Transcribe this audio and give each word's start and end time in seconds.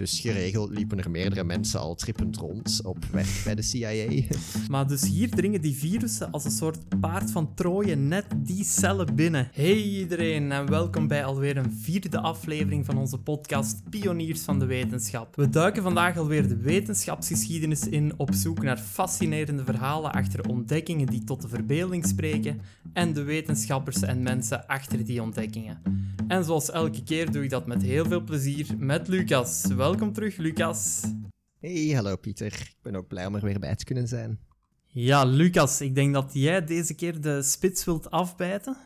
Dus 0.00 0.20
geregeld 0.20 0.70
liepen 0.70 0.98
er 0.98 1.10
meerdere 1.10 1.44
mensen 1.44 1.80
al 1.80 1.94
trippend 1.94 2.36
rond 2.36 2.80
op 2.84 3.04
weg 3.12 3.44
bij 3.44 3.54
de 3.54 3.62
CIA. 3.62 4.22
Maar 4.70 4.86
dus 4.88 5.08
hier 5.08 5.30
dringen 5.30 5.60
die 5.60 5.76
virussen 5.76 6.30
als 6.30 6.44
een 6.44 6.50
soort 6.50 7.00
paard 7.00 7.30
van 7.30 7.54
Troje 7.54 7.94
net 7.94 8.24
die 8.36 8.64
cellen 8.64 9.14
binnen. 9.14 9.48
Hey 9.52 9.82
iedereen 9.82 10.52
en 10.52 10.70
welkom 10.70 11.08
bij 11.08 11.24
alweer 11.24 11.56
een 11.56 11.72
vierde 11.72 12.20
aflevering 12.20 12.86
van 12.86 12.98
onze 12.98 13.18
podcast 13.18 13.90
Pioniers 13.90 14.40
van 14.40 14.58
de 14.58 14.66
Wetenschap. 14.66 15.36
We 15.36 15.48
duiken 15.48 15.82
vandaag 15.82 16.16
alweer 16.16 16.48
de 16.48 16.56
wetenschapsgeschiedenis 16.56 17.88
in 17.88 18.12
op 18.16 18.34
zoek 18.34 18.62
naar 18.62 18.78
fascinerende 18.78 19.64
verhalen 19.64 20.12
achter 20.12 20.48
ontdekkingen 20.48 21.06
die 21.06 21.24
tot 21.24 21.42
de 21.42 21.48
verbeelding 21.48 22.06
spreken 22.06 22.60
en 22.92 23.12
de 23.12 23.22
wetenschappers 23.22 24.02
en 24.02 24.22
mensen 24.22 24.66
achter 24.66 25.04
die 25.04 25.22
ontdekkingen. 25.22 25.82
En 26.28 26.44
zoals 26.44 26.70
elke 26.70 27.02
keer 27.02 27.32
doe 27.32 27.42
ik 27.42 27.50
dat 27.50 27.66
met 27.66 27.82
heel 27.82 28.04
veel 28.04 28.20
plezier 28.20 28.66
met 28.78 29.08
Lucas. 29.08 29.64
Welkom 29.64 29.89
terug, 29.96 30.36
Lucas. 30.36 31.04
Hey, 31.60 31.90
hallo 31.94 32.16
Pieter. 32.16 32.52
Ik 32.52 32.76
ben 32.82 32.94
ook 32.94 33.08
blij 33.08 33.26
om 33.26 33.34
er 33.34 33.44
weer 33.44 33.58
bij 33.58 33.76
te 33.76 33.84
kunnen 33.84 34.08
zijn. 34.08 34.38
Ja, 34.86 35.24
Lucas, 35.24 35.80
ik 35.80 35.94
denk 35.94 36.14
dat 36.14 36.30
jij 36.32 36.64
deze 36.64 36.94
keer 36.94 37.20
de 37.20 37.42
spits 37.42 37.84
wilt 37.84 38.10
afbijten. 38.10 38.76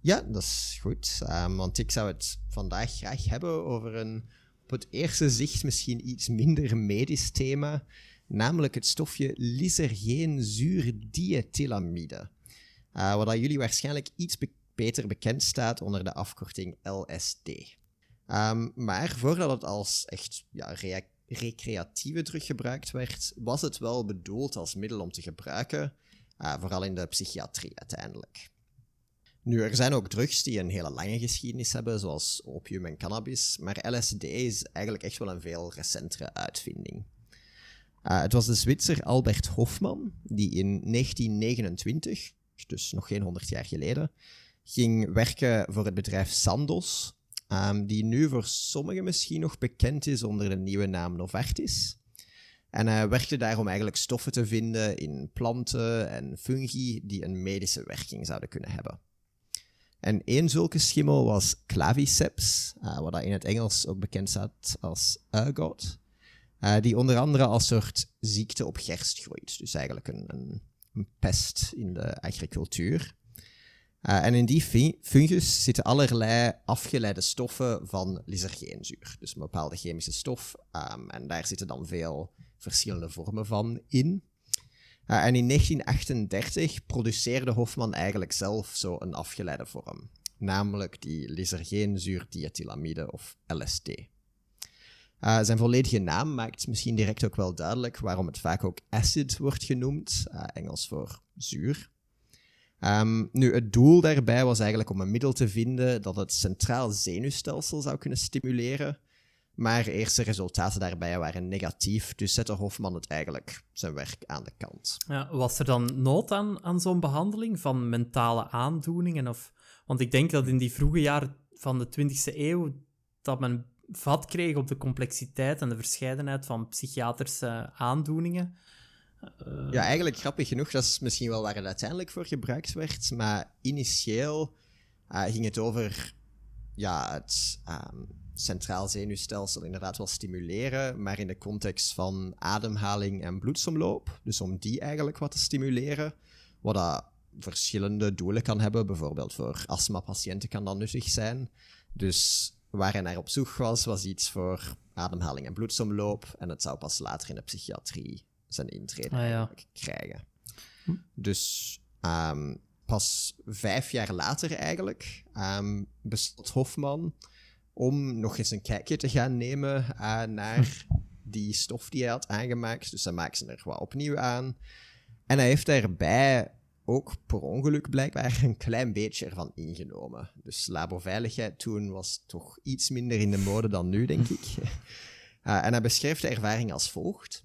Ja, 0.00 0.20
dat 0.20 0.42
is 0.42 0.78
goed. 0.80 1.20
Um, 1.28 1.56
want 1.56 1.78
ik 1.78 1.90
zou 1.90 2.08
het 2.08 2.40
vandaag 2.48 2.96
graag 2.96 3.24
hebben 3.24 3.64
over 3.64 3.94
een 3.94 4.24
op 4.62 4.70
het 4.70 4.86
eerste 4.90 5.30
zicht 5.30 5.64
misschien 5.64 6.08
iets 6.08 6.28
minder 6.28 6.76
medisch 6.76 7.30
thema, 7.30 7.84
namelijk 8.26 8.74
het 8.74 8.86
stofje 8.86 9.32
lysergeenzuurdiethylamide. 9.34 12.30
Uh, 12.92 13.14
wat 13.14 13.38
jullie 13.38 13.58
waarschijnlijk 13.58 14.08
iets 14.16 14.36
beter 14.74 15.06
bekend 15.06 15.42
staat 15.42 15.80
onder 15.80 16.04
de 16.04 16.14
afkorting 16.14 16.76
LSD. 16.82 17.78
Ehm, 18.30 18.68
maar 18.74 19.08
voordat 19.16 19.50
het 19.50 19.64
als 19.64 20.04
echt 20.04 20.44
ja, 20.50 20.74
recreatieve 21.26 22.22
drug 22.22 22.46
gebruikt 22.46 22.90
werd, 22.90 23.32
was 23.36 23.60
het 23.60 23.78
wel 23.78 24.04
bedoeld 24.04 24.56
als 24.56 24.74
middel 24.74 25.00
om 25.00 25.12
te 25.12 25.22
gebruiken, 25.22 25.94
uh, 26.38 26.54
vooral 26.60 26.82
in 26.82 26.94
de 26.94 27.06
psychiatrie 27.06 27.72
uiteindelijk. 27.74 28.50
Nu, 29.42 29.62
er 29.62 29.76
zijn 29.76 29.92
ook 29.92 30.08
drugs 30.08 30.42
die 30.42 30.58
een 30.58 30.70
hele 30.70 30.90
lange 30.90 31.18
geschiedenis 31.18 31.72
hebben, 31.72 32.00
zoals 32.00 32.40
opium 32.44 32.86
en 32.86 32.96
cannabis, 32.96 33.58
maar 33.58 33.90
LSD 33.90 34.22
is 34.24 34.62
eigenlijk 34.62 35.04
echt 35.04 35.18
wel 35.18 35.30
een 35.30 35.40
veel 35.40 35.72
recentere 35.74 36.34
uitvinding. 36.34 37.04
Uh, 38.02 38.20
het 38.20 38.32
was 38.32 38.46
de 38.46 38.54
Zwitser 38.54 39.02
Albert 39.02 39.46
Hofmann 39.46 40.12
die 40.22 40.50
in 40.50 40.80
1929, 40.80 42.32
dus 42.66 42.92
nog 42.92 43.06
geen 43.06 43.22
100 43.22 43.48
jaar 43.48 43.66
geleden, 43.66 44.10
ging 44.64 45.12
werken 45.12 45.72
voor 45.72 45.84
het 45.84 45.94
bedrijf 45.94 46.30
Sandoz, 46.30 47.12
um, 47.52 47.86
die 47.86 48.04
nu 48.04 48.28
voor 48.28 48.44
sommigen 48.44 49.04
misschien 49.04 49.40
nog 49.40 49.58
bekend 49.58 50.06
is 50.06 50.22
onder 50.22 50.48
de 50.48 50.56
nieuwe 50.56 50.86
naam 50.86 51.16
Novartis. 51.16 51.98
En 52.70 52.86
hij 52.86 53.08
werkte 53.08 53.36
daar 53.36 53.58
om 53.58 53.66
eigenlijk 53.66 53.96
stoffen 53.96 54.32
te 54.32 54.46
vinden 54.46 54.96
in 54.96 55.30
planten 55.32 56.10
en 56.10 56.38
fungi 56.38 57.00
die 57.02 57.24
een 57.24 57.42
medische 57.42 57.82
werking 57.84 58.26
zouden 58.26 58.48
kunnen 58.48 58.70
hebben. 58.70 59.00
En 60.00 60.24
één 60.24 60.48
zulke 60.48 60.78
schimmel 60.78 61.24
was 61.24 61.64
claviceps, 61.66 62.74
uh, 62.82 62.98
wat 62.98 63.22
in 63.22 63.32
het 63.32 63.44
Engels 63.44 63.86
ook 63.86 63.98
bekend 63.98 64.28
staat 64.28 64.76
als 64.80 65.18
ergot, 65.30 65.98
uh, 66.60 66.80
die 66.80 66.96
onder 66.96 67.18
andere 67.18 67.46
als 67.46 67.66
soort 67.66 68.12
ziekte 68.20 68.66
op 68.66 68.76
gerst 68.76 69.20
groeit. 69.20 69.58
Dus 69.58 69.74
eigenlijk 69.74 70.08
een, 70.08 70.24
een, 70.26 70.62
een 70.92 71.08
pest 71.18 71.72
in 71.72 71.94
de 71.94 72.20
agricultuur. 72.20 73.14
Uh, 74.02 74.24
en 74.24 74.34
in 74.34 74.46
die 74.46 74.62
fungus 75.00 75.64
zitten 75.64 75.84
allerlei 75.84 76.52
afgeleide 76.64 77.20
stoffen 77.20 77.88
van 77.88 78.22
lysergeenzuur. 78.24 79.16
Dus 79.18 79.34
een 79.34 79.40
bepaalde 79.40 79.76
chemische 79.76 80.12
stof. 80.12 80.54
Um, 80.72 81.10
en 81.10 81.26
daar 81.26 81.46
zitten 81.46 81.66
dan 81.66 81.86
veel 81.86 82.32
verschillende 82.56 83.10
vormen 83.10 83.46
van 83.46 83.80
in. 83.88 84.24
Uh, 85.06 85.24
en 85.24 85.34
in 85.34 85.48
1938 85.48 86.86
produceerde 86.86 87.50
Hofman 87.50 87.94
eigenlijk 87.94 88.32
zelf 88.32 88.70
zo 88.74 88.96
een 88.98 89.14
afgeleide 89.14 89.66
vorm. 89.66 90.10
Namelijk 90.38 91.02
die 91.02 91.32
lysergeenzuurdiethylamide 91.32 93.12
of 93.12 93.36
LSD. 93.46 93.88
Uh, 93.88 94.06
zijn 95.42 95.58
volledige 95.58 95.98
naam 95.98 96.34
maakt 96.34 96.66
misschien 96.66 96.94
direct 96.94 97.24
ook 97.24 97.36
wel 97.36 97.54
duidelijk 97.54 97.98
waarom 97.98 98.26
het 98.26 98.38
vaak 98.38 98.64
ook 98.64 98.78
acid 98.88 99.38
wordt 99.38 99.64
genoemd, 99.64 100.24
Engels 100.52 100.88
voor 100.88 101.22
zuur. 101.36 101.89
Um, 102.80 103.28
nu, 103.32 103.54
het 103.54 103.72
doel 103.72 104.00
daarbij 104.00 104.44
was 104.44 104.58
eigenlijk 104.58 104.90
om 104.90 105.00
een 105.00 105.10
middel 105.10 105.32
te 105.32 105.48
vinden 105.48 106.02
dat 106.02 106.16
het 106.16 106.32
centraal 106.32 106.90
zenuwstelsel 106.90 107.80
zou 107.80 107.96
kunnen 107.96 108.18
stimuleren. 108.18 108.98
Maar 109.54 109.86
eerste 109.86 110.22
resultaten 110.22 110.80
daarbij 110.80 111.18
waren 111.18 111.48
negatief, 111.48 112.14
dus 112.14 112.34
zette 112.34 112.52
Hofman 112.52 112.94
het 112.94 113.06
eigenlijk 113.06 113.64
zijn 113.72 113.94
werk 113.94 114.22
aan 114.26 114.44
de 114.44 114.52
kant. 114.56 114.96
Was 115.30 115.58
er 115.58 115.64
dan 115.64 116.02
nood 116.02 116.30
aan, 116.30 116.64
aan 116.64 116.80
zo'n 116.80 117.00
behandeling 117.00 117.60
van 117.60 117.88
mentale 117.88 118.50
aandoeningen? 118.50 119.28
Of, 119.28 119.52
want 119.86 120.00
ik 120.00 120.10
denk 120.10 120.30
dat 120.30 120.46
in 120.46 120.58
die 120.58 120.72
vroege 120.72 121.00
jaren 121.00 121.36
van 121.52 121.78
de 121.78 121.86
20e 121.86 122.36
eeuw 122.36 122.72
dat 123.22 123.40
men 123.40 123.66
vat 123.88 124.24
kreeg 124.24 124.56
op 124.56 124.66
de 124.66 124.76
complexiteit 124.76 125.60
en 125.60 125.68
de 125.68 125.76
verscheidenheid 125.76 126.46
van 126.46 126.68
psychiatrische 126.68 127.70
aandoeningen. 127.74 128.56
Uh, 129.46 129.68
ja, 129.70 129.82
eigenlijk 129.82 130.16
grappig 130.16 130.48
genoeg, 130.48 130.70
dat 130.70 130.84
is 130.84 130.98
misschien 130.98 131.28
wel 131.28 131.42
waar 131.42 131.54
het 131.54 131.64
uiteindelijk 131.64 132.10
voor 132.10 132.26
gebruikt 132.26 132.72
werd, 132.72 133.10
maar 133.10 133.52
initieel 133.60 134.54
uh, 135.10 135.22
ging 135.22 135.44
het 135.44 135.58
over 135.58 136.14
ja, 136.74 137.12
het 137.12 137.60
um, 137.68 138.08
centraal 138.34 138.88
zenuwstelsel 138.88 139.62
inderdaad 139.62 139.96
wel 139.96 140.06
stimuleren, 140.06 141.02
maar 141.02 141.18
in 141.18 141.26
de 141.26 141.38
context 141.38 141.94
van 141.94 142.34
ademhaling 142.38 143.22
en 143.22 143.38
bloedsomloop. 143.38 144.20
Dus 144.24 144.40
om 144.40 144.58
die 144.58 144.80
eigenlijk 144.80 145.18
wat 145.18 145.30
te 145.30 145.38
stimuleren, 145.38 146.14
wat 146.60 146.74
dat 146.74 147.04
verschillende 147.38 148.14
doelen 148.14 148.42
kan 148.42 148.60
hebben. 148.60 148.86
Bijvoorbeeld 148.86 149.34
voor 149.34 149.62
astmapatiënten 149.66 150.48
kan 150.48 150.64
dat 150.64 150.76
nuttig 150.76 151.04
zijn. 151.04 151.50
Dus 151.92 152.52
waar 152.70 152.92
hij 152.92 153.00
naar 153.00 153.16
op 153.16 153.28
zoek 153.28 153.48
was, 153.48 153.84
was 153.84 154.04
iets 154.04 154.30
voor 154.30 154.76
ademhaling 154.94 155.46
en 155.46 155.52
bloedsomloop. 155.52 156.34
En 156.38 156.48
het 156.48 156.62
zou 156.62 156.78
pas 156.78 156.98
later 156.98 157.28
in 157.28 157.34
de 157.34 157.42
psychiatrie 157.42 158.28
zijn 158.54 158.68
intrede 158.68 159.16
ah, 159.16 159.50
krijgen. 159.72 160.24
Hm. 160.84 160.94
Dus 161.14 161.78
um, 162.00 162.60
pas 162.84 163.34
vijf 163.44 163.90
jaar 163.90 164.12
later 164.12 164.52
eigenlijk 164.52 165.22
um, 165.34 165.86
besloot 166.00 166.48
Hofman 166.48 167.14
om 167.72 168.20
nog 168.20 168.38
eens 168.38 168.50
een 168.50 168.62
kijkje 168.62 168.96
te 168.96 169.08
gaan 169.08 169.36
nemen 169.36 169.86
uh, 169.94 170.22
naar 170.22 170.86
die 171.22 171.52
stof 171.52 171.88
die 171.88 172.02
hij 172.02 172.10
had 172.10 172.28
aangemaakt. 172.28 172.90
Dus 172.90 173.04
hij 173.04 173.12
maakte 173.12 173.44
ze 173.44 173.52
er 173.52 173.62
wat 173.64 173.80
opnieuw 173.80 174.18
aan. 174.18 174.56
En 175.26 175.38
hij 175.38 175.46
heeft 175.46 175.66
daarbij 175.66 176.54
ook 176.84 177.14
per 177.26 177.40
ongeluk 177.40 177.90
blijkbaar 177.90 178.40
een 178.42 178.56
klein 178.56 178.92
beetje 178.92 179.26
ervan 179.26 179.52
ingenomen. 179.54 180.30
Dus 180.34 180.66
laboveiligheid 180.66 181.58
toen 181.58 181.90
was 181.90 182.24
toch 182.26 182.58
iets 182.62 182.90
minder 182.90 183.20
in 183.20 183.30
de 183.30 183.38
mode 183.38 183.68
dan 183.68 183.88
nu, 183.88 184.06
denk 184.06 184.28
ik. 184.28 184.44
Uh, 184.56 184.64
en 185.66 185.72
hij 185.72 185.80
beschrijft 185.80 186.22
de 186.22 186.28
ervaring 186.28 186.72
als 186.72 186.90
volgt. 186.90 187.44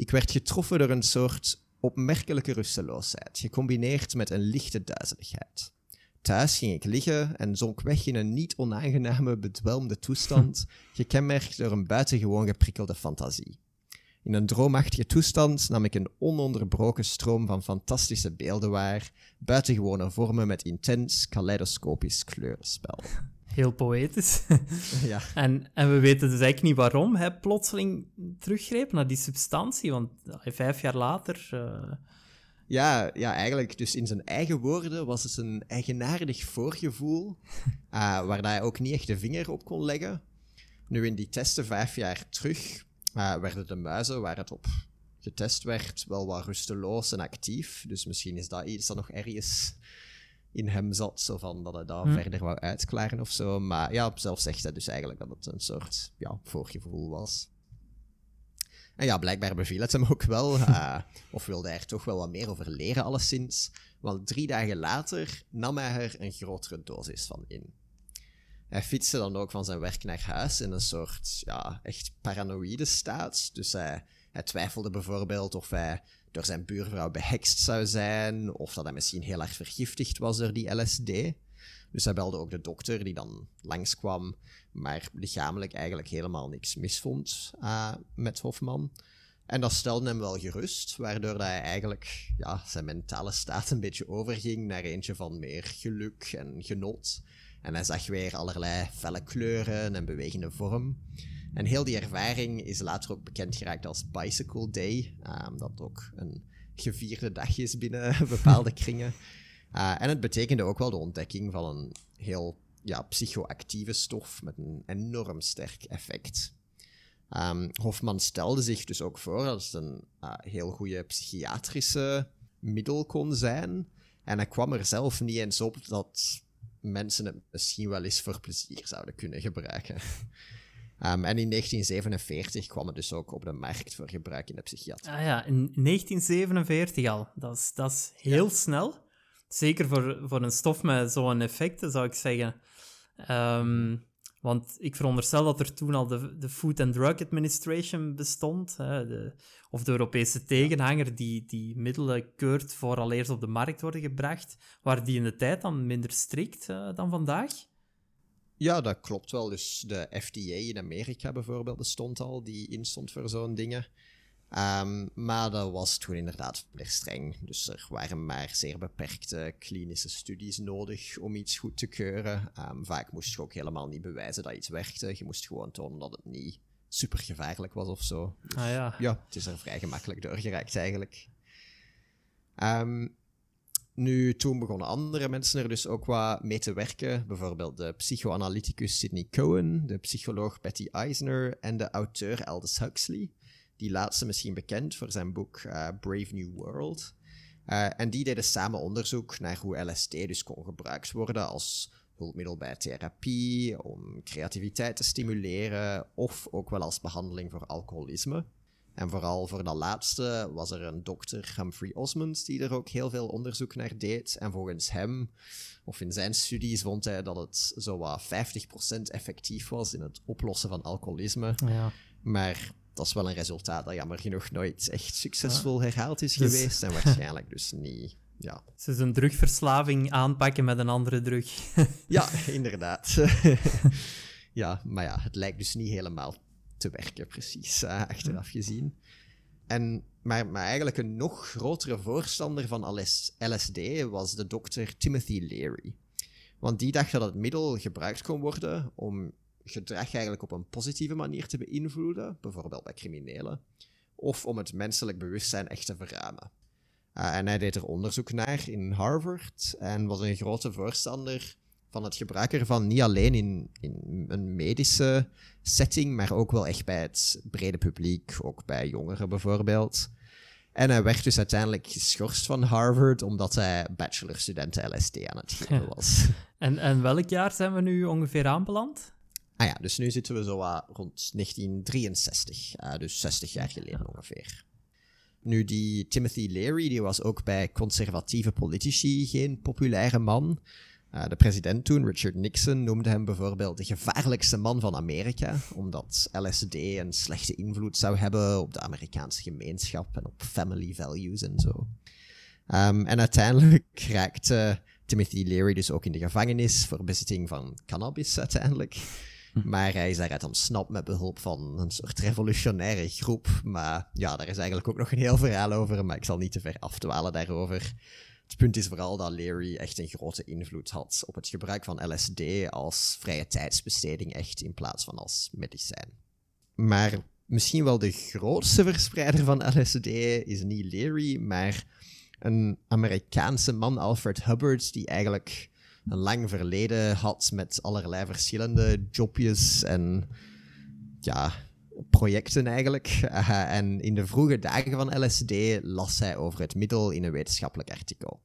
Ik 0.00 0.10
werd 0.10 0.30
getroffen 0.30 0.78
door 0.78 0.90
een 0.90 1.02
soort 1.02 1.62
opmerkelijke 1.80 2.52
rusteloosheid, 2.52 3.38
gecombineerd 3.38 4.14
met 4.14 4.30
een 4.30 4.40
lichte 4.40 4.84
duizeligheid. 4.84 5.72
Thuis 6.22 6.58
ging 6.58 6.72
ik 6.72 6.84
liggen 6.84 7.36
en 7.36 7.56
zonk 7.56 7.80
weg 7.80 8.06
in 8.06 8.14
een 8.14 8.32
niet 8.32 8.56
onaangename, 8.56 9.38
bedwelmde 9.38 9.98
toestand, 9.98 10.66
gekenmerkt 10.92 11.56
door 11.56 11.72
een 11.72 11.86
buitengewoon 11.86 12.46
geprikkelde 12.46 12.94
fantasie. 12.94 13.58
In 14.22 14.34
een 14.34 14.46
droomachtige 14.46 15.06
toestand 15.06 15.68
nam 15.68 15.84
ik 15.84 15.94
een 15.94 16.10
ononderbroken 16.18 17.04
stroom 17.04 17.46
van 17.46 17.62
fantastische 17.62 18.32
beelden 18.32 18.70
waar, 18.70 19.12
buitengewone 19.38 20.10
vormen 20.10 20.46
met 20.46 20.62
intens, 20.62 21.28
kaleidoscopisch 21.28 22.24
kleurenspel 22.24 22.98
heel 23.54 23.70
poëtisch. 23.70 24.42
ja. 25.12 25.20
en, 25.34 25.70
en 25.74 25.92
we 25.92 25.98
weten 25.98 26.30
dus 26.30 26.40
eigenlijk 26.40 26.62
niet 26.62 26.76
waarom 26.76 27.16
hij 27.16 27.38
plotseling 27.38 28.06
teruggreep 28.38 28.92
naar 28.92 29.06
die 29.06 29.16
substantie, 29.16 29.90
want 29.90 30.10
vijf 30.44 30.80
jaar 30.80 30.96
later... 30.96 31.48
Uh... 31.54 31.92
Ja, 32.66 33.10
ja, 33.14 33.34
eigenlijk 33.34 33.78
dus 33.78 33.94
in 33.94 34.06
zijn 34.06 34.24
eigen 34.24 34.58
woorden 34.58 35.06
was 35.06 35.22
het 35.22 35.36
een 35.36 35.64
eigenaardig 35.66 36.44
voorgevoel, 36.44 37.38
uh, 37.90 38.24
waar 38.28 38.42
hij 38.42 38.62
ook 38.62 38.78
niet 38.78 38.92
echt 38.92 39.06
de 39.06 39.18
vinger 39.18 39.50
op 39.50 39.64
kon 39.64 39.84
leggen. 39.84 40.22
Nu, 40.88 41.06
in 41.06 41.14
die 41.14 41.28
testen 41.28 41.64
vijf 41.64 41.96
jaar 41.96 42.28
terug 42.28 42.84
uh, 43.16 43.36
werden 43.36 43.66
de 43.66 43.76
muizen 43.76 44.20
waar 44.20 44.36
het 44.36 44.50
op 44.50 44.66
getest 45.20 45.62
werd 45.62 46.04
wel 46.08 46.26
wat 46.26 46.44
rusteloos 46.44 47.12
en 47.12 47.20
actief. 47.20 47.84
Dus 47.88 48.04
misschien 48.04 48.36
is 48.36 48.48
dat 48.48 48.66
iets 48.66 48.86
dat 48.86 48.96
nog 48.96 49.10
ergens 49.10 49.74
in 50.52 50.68
hem 50.68 50.92
zat, 50.92 51.20
zo 51.20 51.38
van 51.38 51.64
dat 51.64 51.74
hij 51.74 51.84
daar 51.84 52.04
hm. 52.04 52.12
verder 52.12 52.40
wou 52.40 52.58
uitklaren 52.58 53.20
of 53.20 53.30
zo. 53.30 53.60
Maar 53.60 53.92
ja, 53.92 54.12
zelf 54.14 54.40
zegt 54.40 54.62
hij 54.62 54.72
dus 54.72 54.86
eigenlijk 54.86 55.18
dat 55.18 55.28
het 55.28 55.46
een 55.46 55.60
soort 55.60 56.12
ja, 56.16 56.40
voorgevoel 56.42 57.10
was. 57.10 57.48
En 58.96 59.06
ja, 59.06 59.18
blijkbaar 59.18 59.54
beviel 59.54 59.80
het 59.80 59.92
hem 59.92 60.04
ook 60.04 60.22
wel, 60.22 60.56
uh, 60.58 60.98
of 61.32 61.46
wilde 61.46 61.68
hij 61.68 61.78
er 61.78 61.86
toch 61.86 62.04
wel 62.04 62.16
wat 62.16 62.30
meer 62.30 62.50
over 62.50 62.70
leren, 62.70 63.04
alleszins. 63.04 63.70
Want 64.00 64.26
drie 64.26 64.46
dagen 64.46 64.76
later 64.76 65.42
nam 65.50 65.78
hij 65.78 66.00
er 66.00 66.20
een 66.20 66.32
grotere 66.32 66.82
dosis 66.84 67.26
van 67.26 67.44
in. 67.48 67.74
Hij 68.68 68.82
fietste 68.82 69.16
dan 69.16 69.36
ook 69.36 69.50
van 69.50 69.64
zijn 69.64 69.78
werk 69.80 70.04
naar 70.04 70.22
huis 70.22 70.60
in 70.60 70.72
een 70.72 70.80
soort 70.80 71.42
ja, 71.44 71.80
echt 71.82 72.12
paranoïde 72.20 72.84
staat. 72.84 73.50
Dus 73.52 73.72
hij, 73.72 74.04
hij 74.30 74.42
twijfelde 74.42 74.90
bijvoorbeeld 74.90 75.54
of 75.54 75.70
hij 75.70 76.02
door 76.30 76.44
zijn 76.44 76.64
buurvrouw 76.64 77.10
behekst 77.10 77.58
zou 77.58 77.86
zijn, 77.86 78.54
of 78.54 78.74
dat 78.74 78.84
hij 78.84 78.92
misschien 78.92 79.22
heel 79.22 79.40
erg 79.40 79.52
vergiftigd 79.52 80.18
was 80.18 80.36
door 80.36 80.52
die 80.52 80.74
LSD. 80.74 81.12
Dus 81.92 82.04
hij 82.04 82.14
belde 82.14 82.36
ook 82.36 82.50
de 82.50 82.60
dokter 82.60 83.04
die 83.04 83.14
dan 83.14 83.48
langskwam, 83.62 84.34
maar 84.72 85.08
lichamelijk 85.12 85.72
eigenlijk 85.72 86.08
helemaal 86.08 86.48
niks 86.48 86.74
misvond 86.74 87.50
uh, 87.60 87.94
met 88.14 88.40
Hofman. 88.40 88.90
En 89.46 89.60
dat 89.60 89.72
stelde 89.72 90.08
hem 90.08 90.18
wel 90.18 90.38
gerust, 90.38 90.96
waardoor 90.96 91.32
dat 91.32 91.40
hij 91.40 91.60
eigenlijk 91.60 92.32
ja, 92.36 92.62
zijn 92.66 92.84
mentale 92.84 93.32
staat 93.32 93.70
een 93.70 93.80
beetje 93.80 94.08
overging 94.08 94.66
naar 94.66 94.82
eentje 94.82 95.14
van 95.14 95.38
meer 95.38 95.64
geluk 95.64 96.32
en 96.38 96.54
genot. 96.58 97.22
En 97.62 97.74
hij 97.74 97.84
zag 97.84 98.06
weer 98.06 98.36
allerlei 98.36 98.88
felle 98.92 99.22
kleuren 99.22 99.94
en 99.94 100.04
bewegende 100.04 100.50
vorm. 100.50 100.98
En 101.54 101.66
heel 101.66 101.84
die 101.84 102.00
ervaring 102.00 102.62
is 102.62 102.80
later 102.80 103.12
ook 103.12 103.24
bekend 103.24 103.56
geraakt 103.56 103.86
als 103.86 104.10
Bicycle 104.10 104.70
Day, 104.70 105.16
um, 105.46 105.58
dat 105.58 105.80
ook 105.80 106.10
een 106.14 106.44
gevierde 106.74 107.32
dag 107.32 107.58
is 107.58 107.78
binnen 107.78 108.16
bepaalde 108.28 108.72
kringen. 108.72 109.12
Uh, 109.72 110.02
en 110.02 110.08
het 110.08 110.20
betekende 110.20 110.62
ook 110.62 110.78
wel 110.78 110.90
de 110.90 110.96
ontdekking 110.96 111.52
van 111.52 111.76
een 111.76 111.92
heel 112.16 112.58
ja, 112.82 113.02
psychoactieve 113.02 113.92
stof 113.92 114.42
met 114.42 114.58
een 114.58 114.82
enorm 114.86 115.40
sterk 115.40 115.82
effect. 115.82 116.54
Um, 117.36 117.70
Hofman 117.82 118.20
stelde 118.20 118.62
zich 118.62 118.84
dus 118.84 119.02
ook 119.02 119.18
voor 119.18 119.44
dat 119.44 119.64
het 119.64 119.72
een 119.72 120.04
uh, 120.20 120.34
heel 120.36 120.70
goede 120.70 121.02
psychiatrische 121.02 122.28
middel 122.58 123.04
kon 123.04 123.34
zijn. 123.34 123.88
En 124.24 124.36
hij 124.36 124.46
kwam 124.46 124.72
er 124.72 124.84
zelf 124.84 125.20
niet 125.20 125.36
eens 125.36 125.60
op 125.60 125.86
dat 125.86 126.42
mensen 126.80 127.24
het 127.24 127.36
misschien 127.50 127.88
wel 127.88 128.04
eens 128.04 128.20
voor 128.20 128.40
plezier 128.40 128.80
zouden 128.84 129.14
kunnen 129.14 129.40
gebruiken. 129.40 129.96
Um, 131.06 131.24
en 131.24 131.38
in 131.38 131.50
1947 131.50 132.66
kwam 132.66 132.86
het 132.86 132.94
dus 132.96 133.12
ook 133.12 133.32
op 133.32 133.44
de 133.44 133.52
markt 133.52 133.94
voor 133.94 134.10
gebruik 134.10 134.50
in 134.50 134.56
de 134.56 134.62
psychiatrie. 134.62 135.14
Ah 135.14 135.22
ja, 135.22 135.44
in 135.44 135.54
1947 135.54 137.06
al. 137.06 137.28
Dat 137.34 137.56
is, 137.56 137.72
dat 137.74 137.90
is 137.90 138.12
heel 138.16 138.44
ja. 138.44 138.50
snel. 138.50 138.94
Zeker 139.48 139.88
voor, 139.88 140.18
voor 140.22 140.42
een 140.42 140.50
stof 140.50 140.82
met 140.82 141.12
zo'n 141.12 141.40
effecten, 141.40 141.90
zou 141.90 142.06
ik 142.06 142.14
zeggen. 142.14 142.54
Um, 143.30 144.08
want 144.40 144.76
ik 144.78 144.96
veronderstel 144.96 145.44
dat 145.44 145.60
er 145.60 145.74
toen 145.74 145.94
al 145.94 146.06
de, 146.06 146.38
de 146.38 146.48
Food 146.48 146.80
and 146.80 146.92
Drug 146.92 147.20
Administration 147.20 148.14
bestond, 148.14 148.76
hè, 148.76 149.06
de, 149.06 149.32
of 149.70 149.84
de 149.84 149.90
Europese 149.90 150.44
tegenhanger 150.44 151.14
die, 151.14 151.44
die 151.44 151.76
middelen 151.76 152.34
keurt 152.34 152.74
vooraleer 152.74 153.24
ze 153.24 153.32
op 153.32 153.40
de 153.40 153.46
markt 153.46 153.80
worden 153.80 154.00
gebracht. 154.00 154.56
Waren 154.82 155.04
die 155.04 155.16
in 155.16 155.22
de 155.22 155.36
tijd 155.36 155.60
dan 155.60 155.86
minder 155.86 156.10
strikt 156.10 156.68
uh, 156.68 156.94
dan 156.94 157.10
vandaag? 157.10 157.52
Ja, 158.60 158.80
dat 158.80 159.00
klopt 159.00 159.30
wel. 159.30 159.48
Dus 159.48 159.84
de 159.86 160.08
FDA 160.10 160.54
in 160.54 160.78
Amerika 160.78 161.32
bijvoorbeeld 161.32 161.76
bestond 161.76 162.20
al, 162.20 162.42
die 162.42 162.68
instond 162.68 163.12
voor 163.12 163.28
zo'n 163.28 163.54
dingen. 163.54 163.86
Um, 164.58 165.10
maar 165.14 165.50
dat 165.50 165.70
was 165.70 165.98
toen 165.98 166.16
inderdaad 166.16 166.66
meer 166.70 166.86
streng. 166.86 167.36
Dus 167.40 167.68
er 167.68 167.86
waren 167.88 168.26
maar 168.26 168.50
zeer 168.54 168.78
beperkte 168.78 169.54
klinische 169.58 170.08
studies 170.08 170.58
nodig 170.58 171.18
om 171.18 171.34
iets 171.34 171.58
goed 171.58 171.76
te 171.76 171.86
keuren. 171.86 172.52
Um, 172.58 172.84
vaak 172.84 173.12
moest 173.12 173.34
je 173.34 173.42
ook 173.42 173.52
helemaal 173.52 173.88
niet 173.88 174.02
bewijzen 174.02 174.42
dat 174.42 174.52
iets 174.52 174.68
werkte. 174.68 175.14
Je 175.16 175.24
moest 175.24 175.46
gewoon 175.46 175.70
tonen 175.70 175.98
dat 175.98 176.10
het 176.10 176.24
niet 176.24 176.58
super 176.88 177.18
gevaarlijk 177.18 177.74
was 177.74 177.88
of 177.88 178.02
zo. 178.02 178.36
Dus, 178.40 178.56
ah 178.56 178.68
ja. 178.70 178.94
Ja, 178.98 179.22
het 179.24 179.36
is 179.36 179.46
er 179.46 179.58
vrij 179.58 179.78
gemakkelijk 179.78 180.22
doorgeraakt 180.22 180.76
eigenlijk. 180.76 181.28
Um, 182.56 183.16
nu, 184.00 184.34
toen 184.36 184.58
begonnen 184.58 184.86
andere 184.86 185.28
mensen 185.28 185.62
er 185.62 185.68
dus 185.68 185.86
ook 185.86 186.04
wat 186.04 186.42
mee 186.42 186.58
te 186.58 186.72
werken. 186.72 187.26
Bijvoorbeeld 187.26 187.76
de 187.76 187.92
psychoanalyticus 187.92 188.98
Sidney 188.98 189.26
Cohen, 189.30 189.86
de 189.86 189.98
psycholoog 189.98 190.60
Betty 190.60 190.86
Eisner 190.90 191.58
en 191.58 191.76
de 191.76 191.90
auteur 191.90 192.44
Aldous 192.44 192.78
Huxley. 192.78 193.30
Die 193.76 193.90
laatste 193.90 194.26
misschien 194.26 194.54
bekend 194.54 194.96
voor 194.96 195.10
zijn 195.12 195.32
boek 195.32 195.62
uh, 195.66 195.88
Brave 196.00 196.34
New 196.34 196.54
World. 196.54 197.14
Uh, 197.66 198.00
en 198.00 198.10
die 198.10 198.24
deden 198.24 198.44
samen 198.44 198.80
onderzoek 198.80 199.38
naar 199.38 199.56
hoe 199.56 199.78
LSD 199.78 200.10
dus 200.10 200.42
kon 200.42 200.64
gebruikt 200.64 201.12
worden 201.12 201.48
als 201.48 201.92
hulpmiddel 202.16 202.56
bij 202.56 202.76
therapie, 202.76 203.82
om 203.82 204.22
creativiteit 204.22 204.96
te 204.96 205.04
stimuleren 205.04 206.06
of 206.14 206.48
ook 206.50 206.70
wel 206.70 206.80
als 206.80 207.00
behandeling 207.00 207.50
voor 207.50 207.66
alcoholisme. 207.66 208.44
En 209.00 209.10
vooral 209.10 209.46
voor 209.46 209.64
dat 209.64 209.76
laatste 209.76 210.50
was 210.52 210.70
er 210.70 210.82
een 210.82 211.04
dokter, 211.04 211.52
Humphrey 211.56 211.94
Osmond, 211.94 212.46
die 212.46 212.62
er 212.62 212.72
ook 212.72 212.88
heel 212.88 213.10
veel 213.10 213.26
onderzoek 213.26 213.74
naar 213.74 213.98
deed. 213.98 214.36
En 214.36 214.52
volgens 214.52 214.90
hem, 214.90 215.30
of 215.84 216.00
in 216.00 216.12
zijn 216.12 216.34
studies, 216.34 216.82
vond 216.82 217.04
hij 217.04 217.22
dat 217.22 217.36
het 217.36 217.72
zowat 217.76 218.22
50% 218.22 218.26
effectief 219.02 219.68
was 219.68 219.94
in 219.94 220.00
het 220.00 220.20
oplossen 220.24 220.68
van 220.68 220.82
alcoholisme. 220.82 221.54
Ja. 221.66 221.92
Maar 222.22 222.72
dat 222.94 223.06
is 223.06 223.12
wel 223.12 223.28
een 223.28 223.34
resultaat 223.34 223.84
dat 223.84 223.94
jammer 223.94 224.18
genoeg 224.18 224.50
nooit 224.50 224.88
echt 224.88 225.14
succesvol 225.14 225.80
herhaald 225.80 226.22
is 226.22 226.34
dus... 226.34 226.50
geweest. 226.50 226.82
En 226.82 226.92
waarschijnlijk 227.02 227.50
dus 227.50 227.72
niet. 227.72 228.16
Ja. 228.38 228.62
Ze 228.76 228.90
is 228.90 228.98
een 228.98 229.12
drugverslaving 229.12 230.10
aanpakken 230.10 230.64
met 230.64 230.78
een 230.78 230.88
andere 230.88 231.20
drug. 231.20 231.74
ja, 232.08 232.28
inderdaad. 232.58 233.16
ja, 234.52 234.80
maar 234.84 235.04
ja, 235.04 235.20
het 235.20 235.34
lijkt 235.34 235.58
dus 235.58 235.74
niet 235.74 235.90
helemaal 235.90 236.34
te 236.80 236.90
werken, 236.90 237.26
precies, 237.26 237.82
uh, 237.82 238.02
achteraf 238.08 238.48
gezien. 238.48 238.94
En, 239.66 240.04
maar, 240.22 240.46
maar 240.46 240.64
eigenlijk 240.64 240.96
een 240.96 241.16
nog 241.16 241.48
grotere 241.48 241.98
voorstander 241.98 242.66
van 242.66 243.00
LSD 243.38 244.02
was 244.02 244.34
de 244.34 244.46
dokter 244.46 244.96
Timothy 244.96 245.46
Leary. 245.48 245.94
Want 246.58 246.78
die 246.78 246.92
dacht 246.92 247.12
dat 247.12 247.22
het 247.22 247.34
middel 247.34 247.78
gebruikt 247.78 248.22
kon 248.22 248.40
worden 248.40 248.92
om 248.94 249.32
gedrag 249.64 250.12
eigenlijk 250.12 250.42
op 250.42 250.52
een 250.52 250.68
positieve 250.68 251.14
manier 251.14 251.46
te 251.46 251.58
beïnvloeden, 251.58 252.38
bijvoorbeeld 252.40 252.84
bij 252.84 252.94
criminelen, 252.94 253.60
of 254.14 254.46
om 254.46 254.58
het 254.58 254.72
menselijk 254.72 255.18
bewustzijn 255.18 255.68
echt 255.68 255.86
te 255.86 255.96
verruimen. 255.96 256.50
Uh, 257.14 257.36
en 257.36 257.46
hij 257.46 257.58
deed 257.58 257.74
er 257.74 257.84
onderzoek 257.84 258.32
naar 258.32 258.68
in 258.68 258.92
Harvard 258.92 259.74
en 259.78 260.06
was 260.06 260.20
een 260.20 260.36
grote 260.36 260.72
voorstander 260.72 261.56
van 261.90 262.04
het 262.04 262.16
gebruik 262.16 262.52
ervan, 262.52 262.86
niet 262.86 263.02
alleen 263.02 263.34
in, 263.34 263.70
in 263.80 264.24
een 264.28 264.56
medische 264.56 265.28
setting, 265.62 266.16
maar 266.16 266.32
ook 266.32 266.50
wel 266.50 266.66
echt 266.66 266.84
bij 266.84 267.00
het 267.00 267.40
brede 267.50 267.78
publiek, 267.78 268.36
ook 268.42 268.64
bij 268.64 268.88
jongeren 268.88 269.28
bijvoorbeeld. 269.28 270.10
En 270.72 270.90
hij 270.90 271.02
werd 271.02 271.24
dus 271.24 271.38
uiteindelijk 271.38 271.86
geschorst 271.86 272.46
van 272.46 272.62
Harvard 272.62 273.22
omdat 273.22 273.54
hij 273.54 273.86
bachelorstudenten 273.96 274.96
LSD 274.96 275.26
aan 275.26 275.38
het 275.38 275.52
geven 275.52 275.88
was. 275.94 276.26
en, 276.58 276.78
en 276.78 277.02
welk 277.02 277.28
jaar 277.28 277.52
zijn 277.52 277.74
we 277.74 277.80
nu 277.80 278.04
ongeveer 278.04 278.46
aanbeland? 278.46 279.12
Ah 279.56 279.66
ja, 279.66 279.74
dus 279.80 279.98
nu 279.98 280.10
zitten 280.10 280.34
we 280.34 280.44
zo 280.44 280.60
uh, 280.60 280.80
rond 280.86 281.30
1963, 281.32 282.74
uh, 282.80 282.96
dus 282.96 283.20
60 283.20 283.52
jaar 283.52 283.68
geleden 283.68 284.08
ongeveer. 284.08 284.64
Nu, 285.42 285.64
die 285.64 286.08
Timothy 286.08 286.48
Leary 286.50 286.88
die 286.88 287.02
was 287.02 287.22
ook 287.22 287.44
bij 287.44 287.72
conservatieve 287.72 288.52
politici 288.52 289.26
geen 289.26 289.60
populaire 289.60 290.18
man. 290.18 290.58
Uh, 291.14 291.24
de 291.26 291.36
president 291.36 291.84
toen, 291.84 292.06
Richard 292.06 292.34
Nixon, 292.34 292.84
noemde 292.84 293.08
hem 293.08 293.24
bijvoorbeeld 293.24 293.76
de 293.76 293.84
gevaarlijkste 293.84 294.56
man 294.56 294.80
van 294.80 294.96
Amerika, 294.96 295.56
omdat 295.74 296.28
LSD 296.32 296.74
een 296.74 297.12
slechte 297.12 297.54
invloed 297.54 297.96
zou 297.96 298.16
hebben 298.16 298.60
op 298.60 298.72
de 298.72 298.80
Amerikaanse 298.80 299.42
gemeenschap 299.42 300.16
en 300.16 300.26
op 300.26 300.42
family 300.42 300.94
values 300.94 301.42
en 301.42 301.58
zo. 301.58 301.86
Um, 302.74 303.06
en 303.06 303.18
uiteindelijk 303.18 304.06
raakte 304.12 304.80
Timothy 305.06 305.44
Leary 305.46 305.74
dus 305.74 305.90
ook 305.90 306.04
in 306.04 306.12
de 306.12 306.18
gevangenis 306.18 306.86
voor 306.86 307.04
bezitting 307.04 307.48
van 307.48 307.78
cannabis 307.86 308.38
uiteindelijk. 308.38 308.96
Hm. 309.52 309.68
Maar 309.68 309.92
hij 309.92 310.10
is 310.10 310.16
daaruit 310.16 310.44
ontsnapt 310.44 310.90
met 310.90 311.04
behulp 311.04 311.38
van 311.38 311.78
een 311.78 311.90
soort 311.90 312.18
revolutionaire 312.18 313.08
groep. 313.08 313.48
Maar 313.64 314.08
ja, 314.12 314.36
daar 314.36 314.48
is 314.48 314.56
eigenlijk 314.56 314.88
ook 314.88 314.98
nog 314.98 315.12
een 315.12 315.18
heel 315.18 315.36
verhaal 315.36 315.72
over, 315.72 316.04
maar 316.04 316.16
ik 316.16 316.24
zal 316.24 316.36
niet 316.36 316.52
te 316.52 316.60
ver 316.60 316.76
afdwalen 316.78 317.32
daarover. 317.32 317.94
Het 318.50 318.58
punt 318.58 318.76
is 318.76 318.86
vooral 318.86 319.16
dat 319.16 319.30
Leary 319.30 319.76
echt 319.76 319.98
een 319.98 320.08
grote 320.08 320.44
invloed 320.44 320.90
had 320.90 321.22
op 321.26 321.34
het 321.34 321.48
gebruik 321.48 321.84
van 321.84 322.12
LSD 322.12 322.42
als 322.70 323.16
vrije 323.20 323.46
tijdsbesteding, 323.46 324.32
echt 324.32 324.60
in 324.60 324.74
plaats 324.74 325.04
van 325.04 325.16
als 325.16 325.48
medicijn. 325.52 326.08
Maar 326.74 327.18
misschien 327.44 327.84
wel 327.84 327.98
de 327.98 328.10
grootste 328.10 328.84
verspreider 328.84 329.44
van 329.44 329.78
LSD 329.78 330.06
is 330.46 330.62
niet 330.62 330.92
Leary, 330.92 331.36
maar 331.36 331.84
een 332.38 332.78
Amerikaanse 332.88 333.72
man, 333.72 333.98
Alfred 333.98 334.44
Hubbard, 334.44 334.92
die 334.92 335.06
eigenlijk 335.06 335.70
een 336.04 336.18
lang 336.18 336.48
verleden 336.48 337.16
had 337.16 337.50
met 337.54 337.82
allerlei 337.82 338.26
verschillende 338.26 339.06
jobjes 339.10 339.82
en 339.82 340.28
ja, 341.20 341.52
projecten 342.10 342.66
eigenlijk. 342.66 343.20
Uh, 343.24 343.76
en 343.76 344.00
in 344.00 344.14
de 344.14 344.26
vroege 344.26 344.58
dagen 344.58 344.92
van 344.92 345.24
LSD 345.24 345.52
las 345.82 346.18
hij 346.18 346.36
over 346.36 346.60
het 346.60 346.74
middel 346.74 347.10
in 347.10 347.24
een 347.24 347.32
wetenschappelijk 347.32 347.90
artikel. 347.90 348.40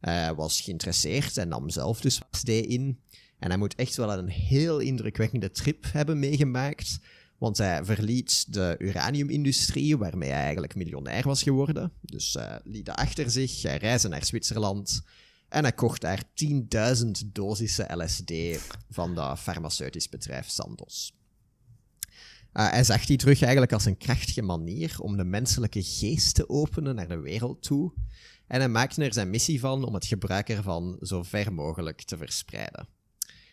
Hij 0.00 0.34
was 0.34 0.60
geïnteresseerd 0.60 1.36
en 1.36 1.48
nam 1.48 1.70
zelf 1.70 2.00
dus 2.00 2.20
LSD 2.30 2.48
in. 2.48 3.00
En 3.38 3.48
hij 3.48 3.58
moet 3.58 3.74
echt 3.74 3.96
wel 3.96 4.12
een 4.12 4.28
heel 4.28 4.78
indrukwekkende 4.78 5.50
trip 5.50 5.84
hebben 5.92 6.18
meegemaakt. 6.18 6.98
Want 7.38 7.58
hij 7.58 7.84
verliet 7.84 8.52
de 8.52 8.74
uraniumindustrie, 8.78 9.96
waarmee 9.96 10.30
hij 10.30 10.42
eigenlijk 10.42 10.74
miljonair 10.74 11.22
was 11.22 11.42
geworden. 11.42 11.92
Dus 12.00 12.34
uh, 12.34 12.54
liet 12.64 12.86
dat 12.86 12.96
achter 12.96 13.30
zich. 13.30 13.62
Hij 13.62 13.76
reisde 13.76 14.08
naar 14.08 14.24
Zwitserland. 14.24 15.02
En 15.48 15.62
hij 15.62 15.72
kocht 15.72 16.00
daar 16.00 16.22
10.000 17.04 17.10
dosissen 17.26 18.02
LSD 18.02 18.32
van 18.90 19.14
dat 19.14 19.38
farmaceutisch 19.38 20.08
bedrijf 20.08 20.48
Sandoz. 20.48 21.10
Uh, 22.52 22.70
hij 22.70 22.84
zag 22.84 23.06
die 23.06 23.16
terug 23.16 23.42
eigenlijk 23.42 23.72
als 23.72 23.84
een 23.84 23.96
krachtige 23.96 24.42
manier 24.42 24.96
om 24.98 25.16
de 25.16 25.24
menselijke 25.24 25.82
geest 25.82 26.34
te 26.34 26.48
openen 26.48 26.94
naar 26.94 27.08
de 27.08 27.20
wereld 27.20 27.62
toe. 27.62 27.92
En 28.46 28.58
hij 28.58 28.68
maakte 28.68 29.04
er 29.04 29.12
zijn 29.12 29.30
missie 29.30 29.60
van 29.60 29.84
om 29.84 29.94
het 29.94 30.06
gebruik 30.06 30.48
ervan 30.48 30.96
zo 31.00 31.22
ver 31.22 31.52
mogelijk 31.52 32.02
te 32.02 32.16
verspreiden. 32.16 32.88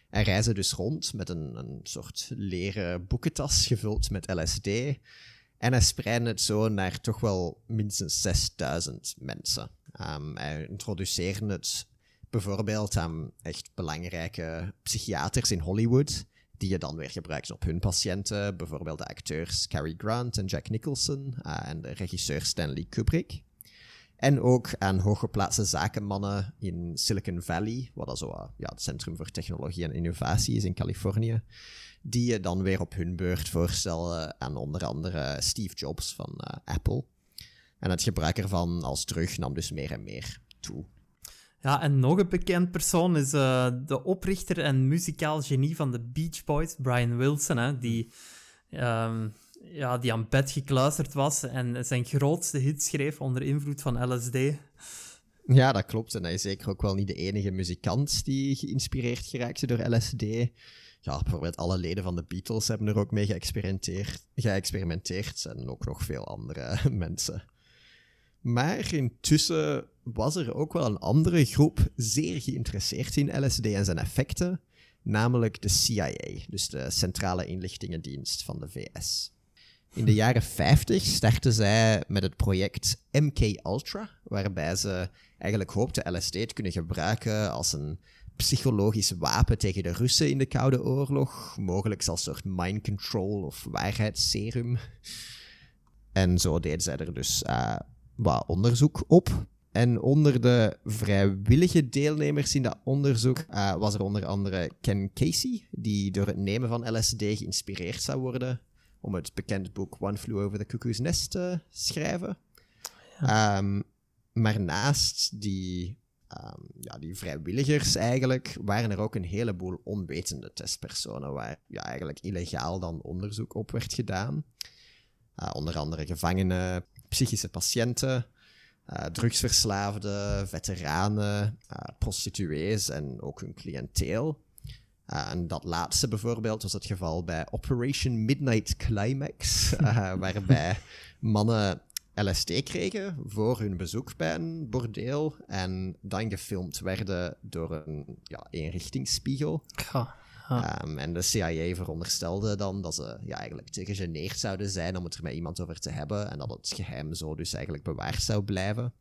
Hij 0.10 0.24
reisde 0.24 0.54
dus 0.54 0.72
rond 0.72 1.14
met 1.14 1.30
een, 1.30 1.56
een 1.56 1.80
soort 1.84 2.32
leren 2.36 3.08
boekentas 3.08 3.68
gevuld 3.68 4.10
met 4.10 4.34
LSD. 4.34 4.68
En 5.58 5.72
hij 5.72 5.82
spreidde 5.82 6.30
het 6.30 6.42
zo 6.42 6.68
naar 6.68 7.02
toch 7.02 7.20
wel 7.20 7.64
minstens 7.68 8.22
6000 8.22 9.16
mensen. 9.18 9.72
Um, 10.02 10.38
hij 10.38 10.68
introduceerde 10.70 11.52
het 11.54 11.88
bijvoorbeeld 12.30 12.98
aan 12.98 13.32
echt 13.42 13.72
belangrijke 13.74 14.74
psychiaters 14.84 15.52
in 15.52 15.60
Hollywood, 15.60 16.26
die 16.60 16.70
je 16.70 16.78
dan 16.78 16.96
weer 16.96 17.10
gebruikt 17.10 17.52
op 17.52 17.64
hun 17.64 17.80
patiënten. 17.80 18.58
Bijvoorbeeld 18.58 18.98
de 18.98 19.06
acteurs 19.06 19.68
Cary 19.68 19.94
Grant 19.98 20.38
en 20.38 20.46
Jack 20.46 20.70
Nicholson 20.70 21.34
uh, 21.46 21.70
en 21.70 21.82
de 21.82 21.92
regisseur 21.92 22.42
Stanley 22.42 22.86
Kubrick. 22.90 23.42
En 24.16 24.42
ook 24.42 24.70
aan 24.78 25.00
hooggeplaatste 25.00 25.66
zakenmannen 25.66 26.54
in 26.60 26.92
Silicon 26.98 27.42
Valley, 27.42 27.92
wat 27.94 28.18
zo 28.18 28.28
uh, 28.28 28.44
ja, 28.58 28.70
het 28.70 28.82
centrum 28.82 29.16
voor 29.16 29.32
technologie 29.32 29.84
en 29.84 29.94
innovatie 29.94 30.56
is 30.56 30.64
in 30.64 30.74
Californië. 30.74 31.42
Die 32.02 32.32
je 32.32 32.40
dan 32.40 32.62
weer 32.62 32.80
op 32.80 32.94
hun 32.94 33.16
beurt 33.16 33.50
voorstellen 33.50 34.42
aan 34.42 34.56
onder 34.56 34.86
andere 34.86 35.38
Steve 35.40 35.76
Jobs 35.76 36.16
van 36.16 36.30
uh, 36.38 36.76
Apple. 36.76 37.04
En 37.80 37.90
het 37.90 38.04
gebruik 38.04 38.38
ervan 38.38 38.84
als 38.84 39.06
terug 39.06 39.38
nam 39.38 39.54
dus 39.54 39.72
meer 39.72 39.92
en 39.92 40.04
meer 40.04 40.42
toe. 40.60 40.86
Ja, 41.62 41.82
en 41.82 42.00
nog 42.00 42.20
een 42.20 42.30
bekend 42.30 42.72
persoon 42.72 43.18
is 43.18 43.34
uh, 43.34 43.70
de 43.86 44.04
oprichter 44.04 44.60
en 44.60 44.88
muzikaal 44.88 45.42
genie 45.42 45.76
van 45.76 45.92
de 45.92 46.00
Beach 46.00 46.44
Boys, 46.44 46.76
Brian 46.78 47.18
Wilson, 47.18 47.58
hè, 47.58 47.78
die, 47.78 48.12
um, 48.72 49.34
ja, 49.62 49.98
die 49.98 50.14
aan 50.14 50.30
bed 50.30 50.52
gekluisterd 50.52 51.14
was 51.14 51.44
en 51.44 51.86
zijn 51.86 52.06
grootste 52.06 52.58
hit 52.58 52.84
schreef 52.84 53.22
onder 53.22 53.42
invloed 53.42 53.82
van 53.82 54.14
LSD. 54.14 54.38
Ja, 55.46 55.72
dat 55.72 55.86
klopt. 55.86 56.16
En 56.16 56.24
hij 56.24 56.34
is 56.34 56.42
zeker 56.42 56.70
ook 56.70 56.82
wel 56.82 56.96
niet 56.96 57.08
de 57.08 57.14
enige 57.14 57.52
muzikant 57.52 58.26
die 58.26 58.56
geïnspireerd 58.56 59.26
geraakte 59.26 59.68
door 59.68 59.96
LSD. 59.96 60.22
Ja, 61.02 61.20
bijvoorbeeld 61.22 61.58
alle 61.58 61.78
leden 61.78 62.04
van 62.04 62.16
de 62.16 62.26
Beatles 62.28 62.68
hebben 62.68 62.88
er 62.88 62.98
ook 62.98 63.12
mee 63.12 63.26
geëxperimenteerd, 63.26 64.26
geëxperimenteerd 64.36 65.46
en 65.46 65.70
ook 65.70 65.86
nog 65.86 66.04
veel 66.04 66.28
andere 66.28 66.80
mensen. 66.90 67.44
Maar 68.40 68.94
intussen 68.94 69.86
was 70.04 70.36
er 70.36 70.54
ook 70.54 70.74
wel 70.74 70.86
een 70.86 70.98
andere 70.98 71.46
groep 71.46 71.88
zeer 71.96 72.42
geïnteresseerd 72.42 73.18
in 73.18 73.46
LSD 73.46 73.66
en 73.66 73.86
zijn 73.86 73.98
effecten, 73.98 74.62
namelijk 75.02 75.62
de 75.62 75.70
CIA, 75.70 76.14
dus 76.50 76.70
de 76.70 76.90
Centrale 76.90 77.46
Inlichtingendienst 77.46 78.44
van 78.44 78.60
de 78.60 78.70
VS. 78.70 79.32
In 79.94 80.06
de 80.06 80.14
jaren 80.14 80.42
50 80.42 81.04
startten 81.04 81.54
zij 81.54 82.04
met 82.08 82.24
het 82.24 82.36
project 82.36 83.04
MK-Ultra, 83.12 84.10
waarbij 84.24 84.76
ze 84.76 85.10
eigenlijk 85.38 85.72
hoopten 85.72 86.16
LSD 86.16 86.32
te 86.32 86.54
kunnen 86.54 86.72
gebruiken 86.72 87.52
als 87.52 87.74
een 87.74 88.00
psychologisch 88.36 89.12
wapen 89.12 89.58
tegen 89.58 89.84
de 89.84 89.92
Russen 89.92 90.30
in 90.30 90.38
de 90.38 90.46
Koude 90.46 90.84
Oorlog, 90.84 91.58
mogelijk 91.58 92.08
als 92.08 92.24
soort 92.24 92.46
mind 92.46 92.84
control 92.84 93.44
of 93.44 93.66
waarheidsserum. 93.70 94.78
En 96.12 96.38
zo 96.38 96.60
deden 96.60 96.82
zij 96.82 96.98
er 96.98 97.14
dus 97.14 97.44
uh, 97.48 97.76
wat 98.20 98.44
onderzoek 98.48 99.04
op. 99.08 99.48
En 99.72 100.02
onder 100.02 100.42
de 100.42 100.78
vrijwillige 100.84 101.90
deelnemers 101.90 102.56
in 102.56 102.62
dat 102.62 102.78
onderzoek 102.84 103.46
uh, 103.50 103.76
was 103.76 103.94
er 103.94 104.02
onder 104.02 104.26
andere 104.26 104.72
Ken 104.82 105.14
Casey, 105.14 105.68
die 105.72 106.12
door 106.12 106.28
het 106.28 106.38
nemen 106.38 106.70
van 106.70 106.98
LSD 106.98 107.18
geïnspireerd 107.18 108.02
zou 108.02 108.20
worden 108.20 108.62
om 109.00 109.16
het 109.16 109.34
bekende 109.34 109.72
boek 109.72 109.96
One 110.00 110.18
Flew 110.18 110.38
Over 110.38 110.58
the 110.58 110.66
Cuckoo's 110.66 111.00
Nest 111.00 111.32
te 111.32 111.60
schrijven. 111.70 112.38
Ja. 113.20 113.58
Um, 113.58 113.84
maar 114.34 114.60
naast 114.60 115.42
die, 115.42 116.00
um, 116.44 116.68
ja, 116.80 116.98
die 116.98 117.18
vrijwilligers 117.18 117.96
eigenlijk, 117.96 118.58
waren 118.62 118.92
er 118.92 119.00
ook 119.00 119.16
een 119.16 119.24
heleboel 119.24 119.82
onwetende 119.84 120.54
testpersonen 120.54 121.34
waar 121.34 121.62
ja, 121.68 121.84
eigenlijk 121.84 122.20
illegaal 122.20 122.80
dan 122.80 123.02
onderzoek 123.02 123.56
op 123.56 123.72
werd 123.72 123.94
gedaan. 123.94 124.44
Uh, 125.44 125.50
onder 125.54 125.78
andere 125.78 126.06
gevangenen, 126.06 126.86
psychische 127.10 127.50
patiënten, 127.50 128.26
uh, 128.94 129.06
drugsverslaafden, 129.06 130.48
veteranen, 130.48 131.58
uh, 131.72 131.78
prostituees 131.98 132.90
en 132.90 133.22
ook 133.22 133.42
hun 133.42 133.54
cliënteel. 133.54 134.42
Uh, 135.14 135.32
en 135.32 135.48
dat 135.48 135.64
laatste 135.64 136.08
bijvoorbeeld 136.08 136.62
was 136.64 136.74
het 136.74 136.86
geval 136.86 137.24
bij 137.24 137.48
Operation 137.52 138.26
Midnight 138.26 138.76
Climax, 138.76 139.70
waarbij 140.24 140.78
mannen 141.20 141.82
LSD 142.14 142.64
kregen 142.64 143.18
voor 143.26 143.60
hun 143.60 143.78
bezoek 143.78 144.18
bij 144.18 144.36
een 144.36 144.70
bordeel 144.70 145.36
en 145.48 145.96
dan 146.02 146.30
gefilmd 146.30 146.80
werden 146.80 147.38
door 147.42 147.84
een 147.86 148.06
ja, 148.24 148.48
eenrichtingsspiegel. 148.50 149.64
Ja. 149.94 150.16
Um, 150.50 150.98
en 150.98 151.14
de 151.14 151.22
CIA 151.22 151.76
veronderstelde 151.76 152.56
dan 152.56 152.82
dat 152.82 152.96
ze 152.96 153.18
ja, 153.26 153.38
eigenlijk 153.38 153.70
te 153.70 153.86
gegeneerd 153.86 154.40
zouden 154.40 154.70
zijn 154.70 154.98
om 154.98 155.04
het 155.04 155.16
er 155.16 155.24
met 155.24 155.34
iemand 155.34 155.62
over 155.62 155.80
te 155.80 155.90
hebben 155.90 156.32
en 156.32 156.38
dat 156.38 156.50
het 156.50 156.72
geheim 156.76 157.14
zo 157.14 157.36
dus 157.36 157.54
eigenlijk 157.54 157.84
bewaard 157.84 158.22
zou 158.22 158.44
blijven. 158.44 158.94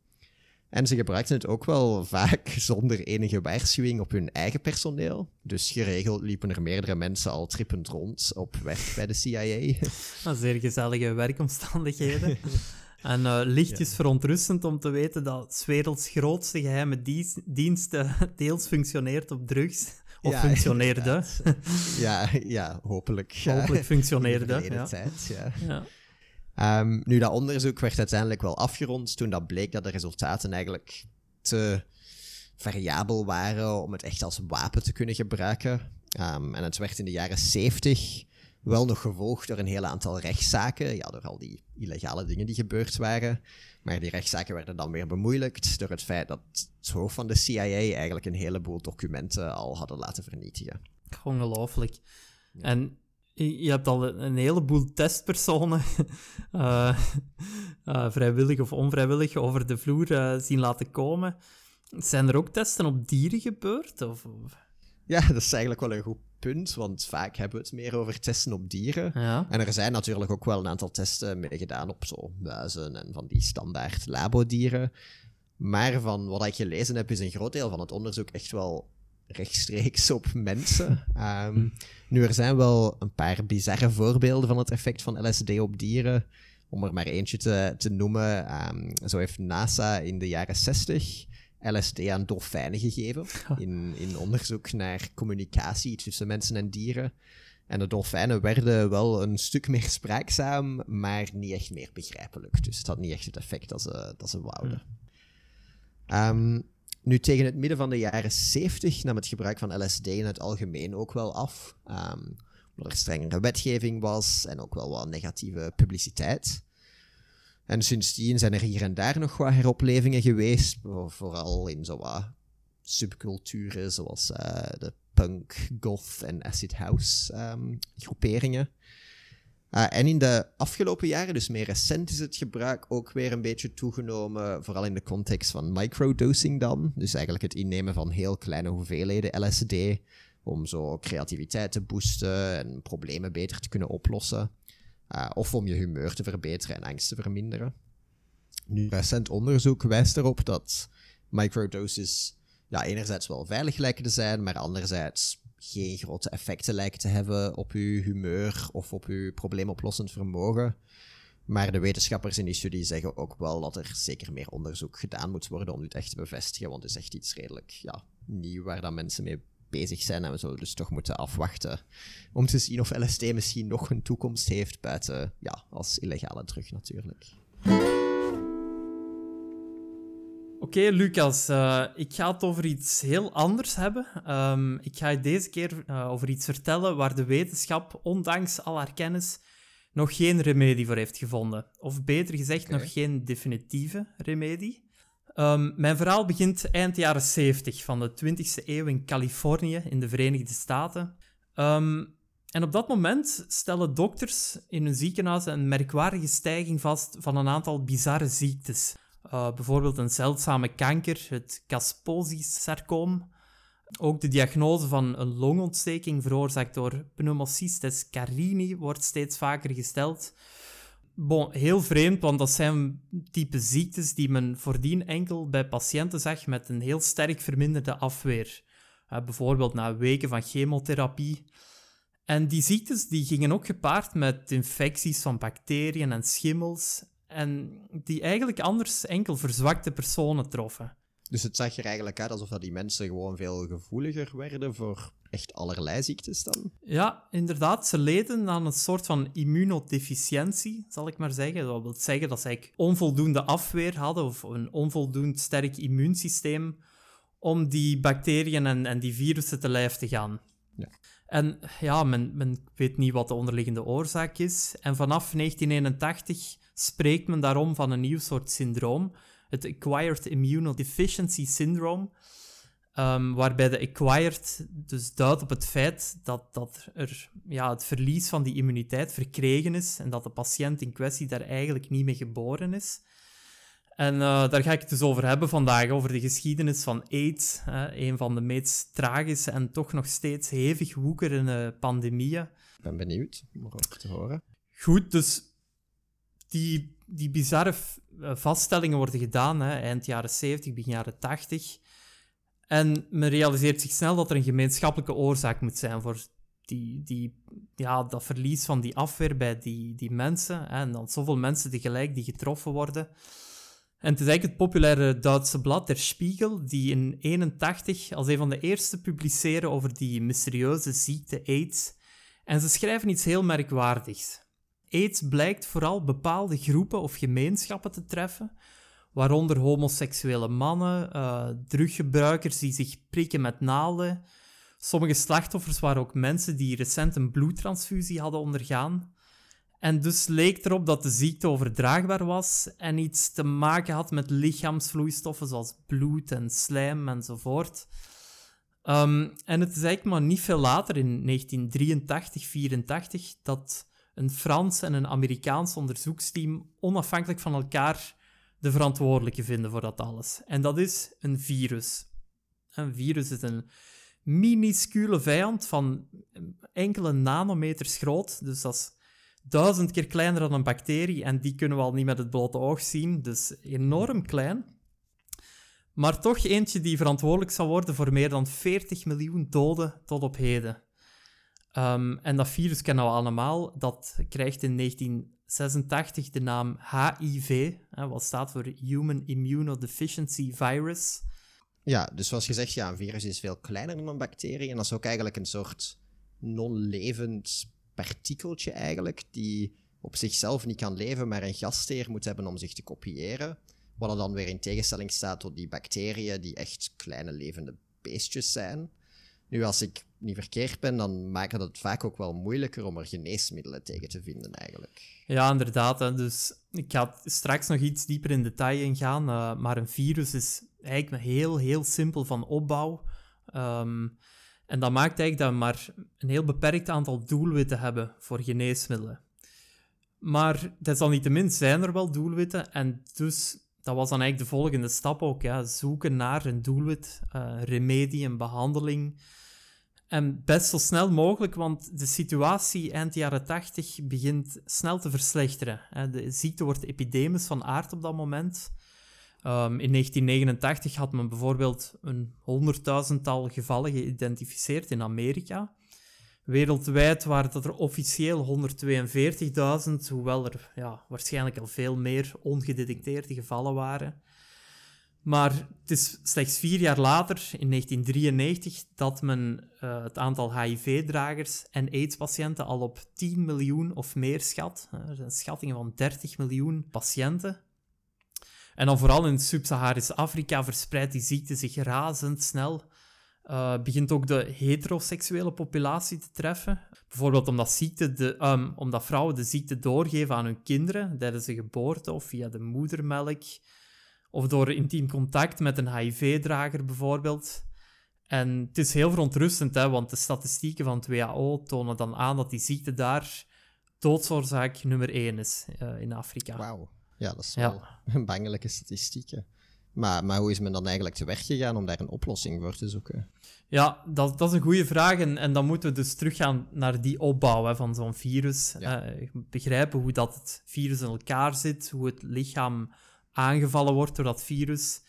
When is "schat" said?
474.41-474.89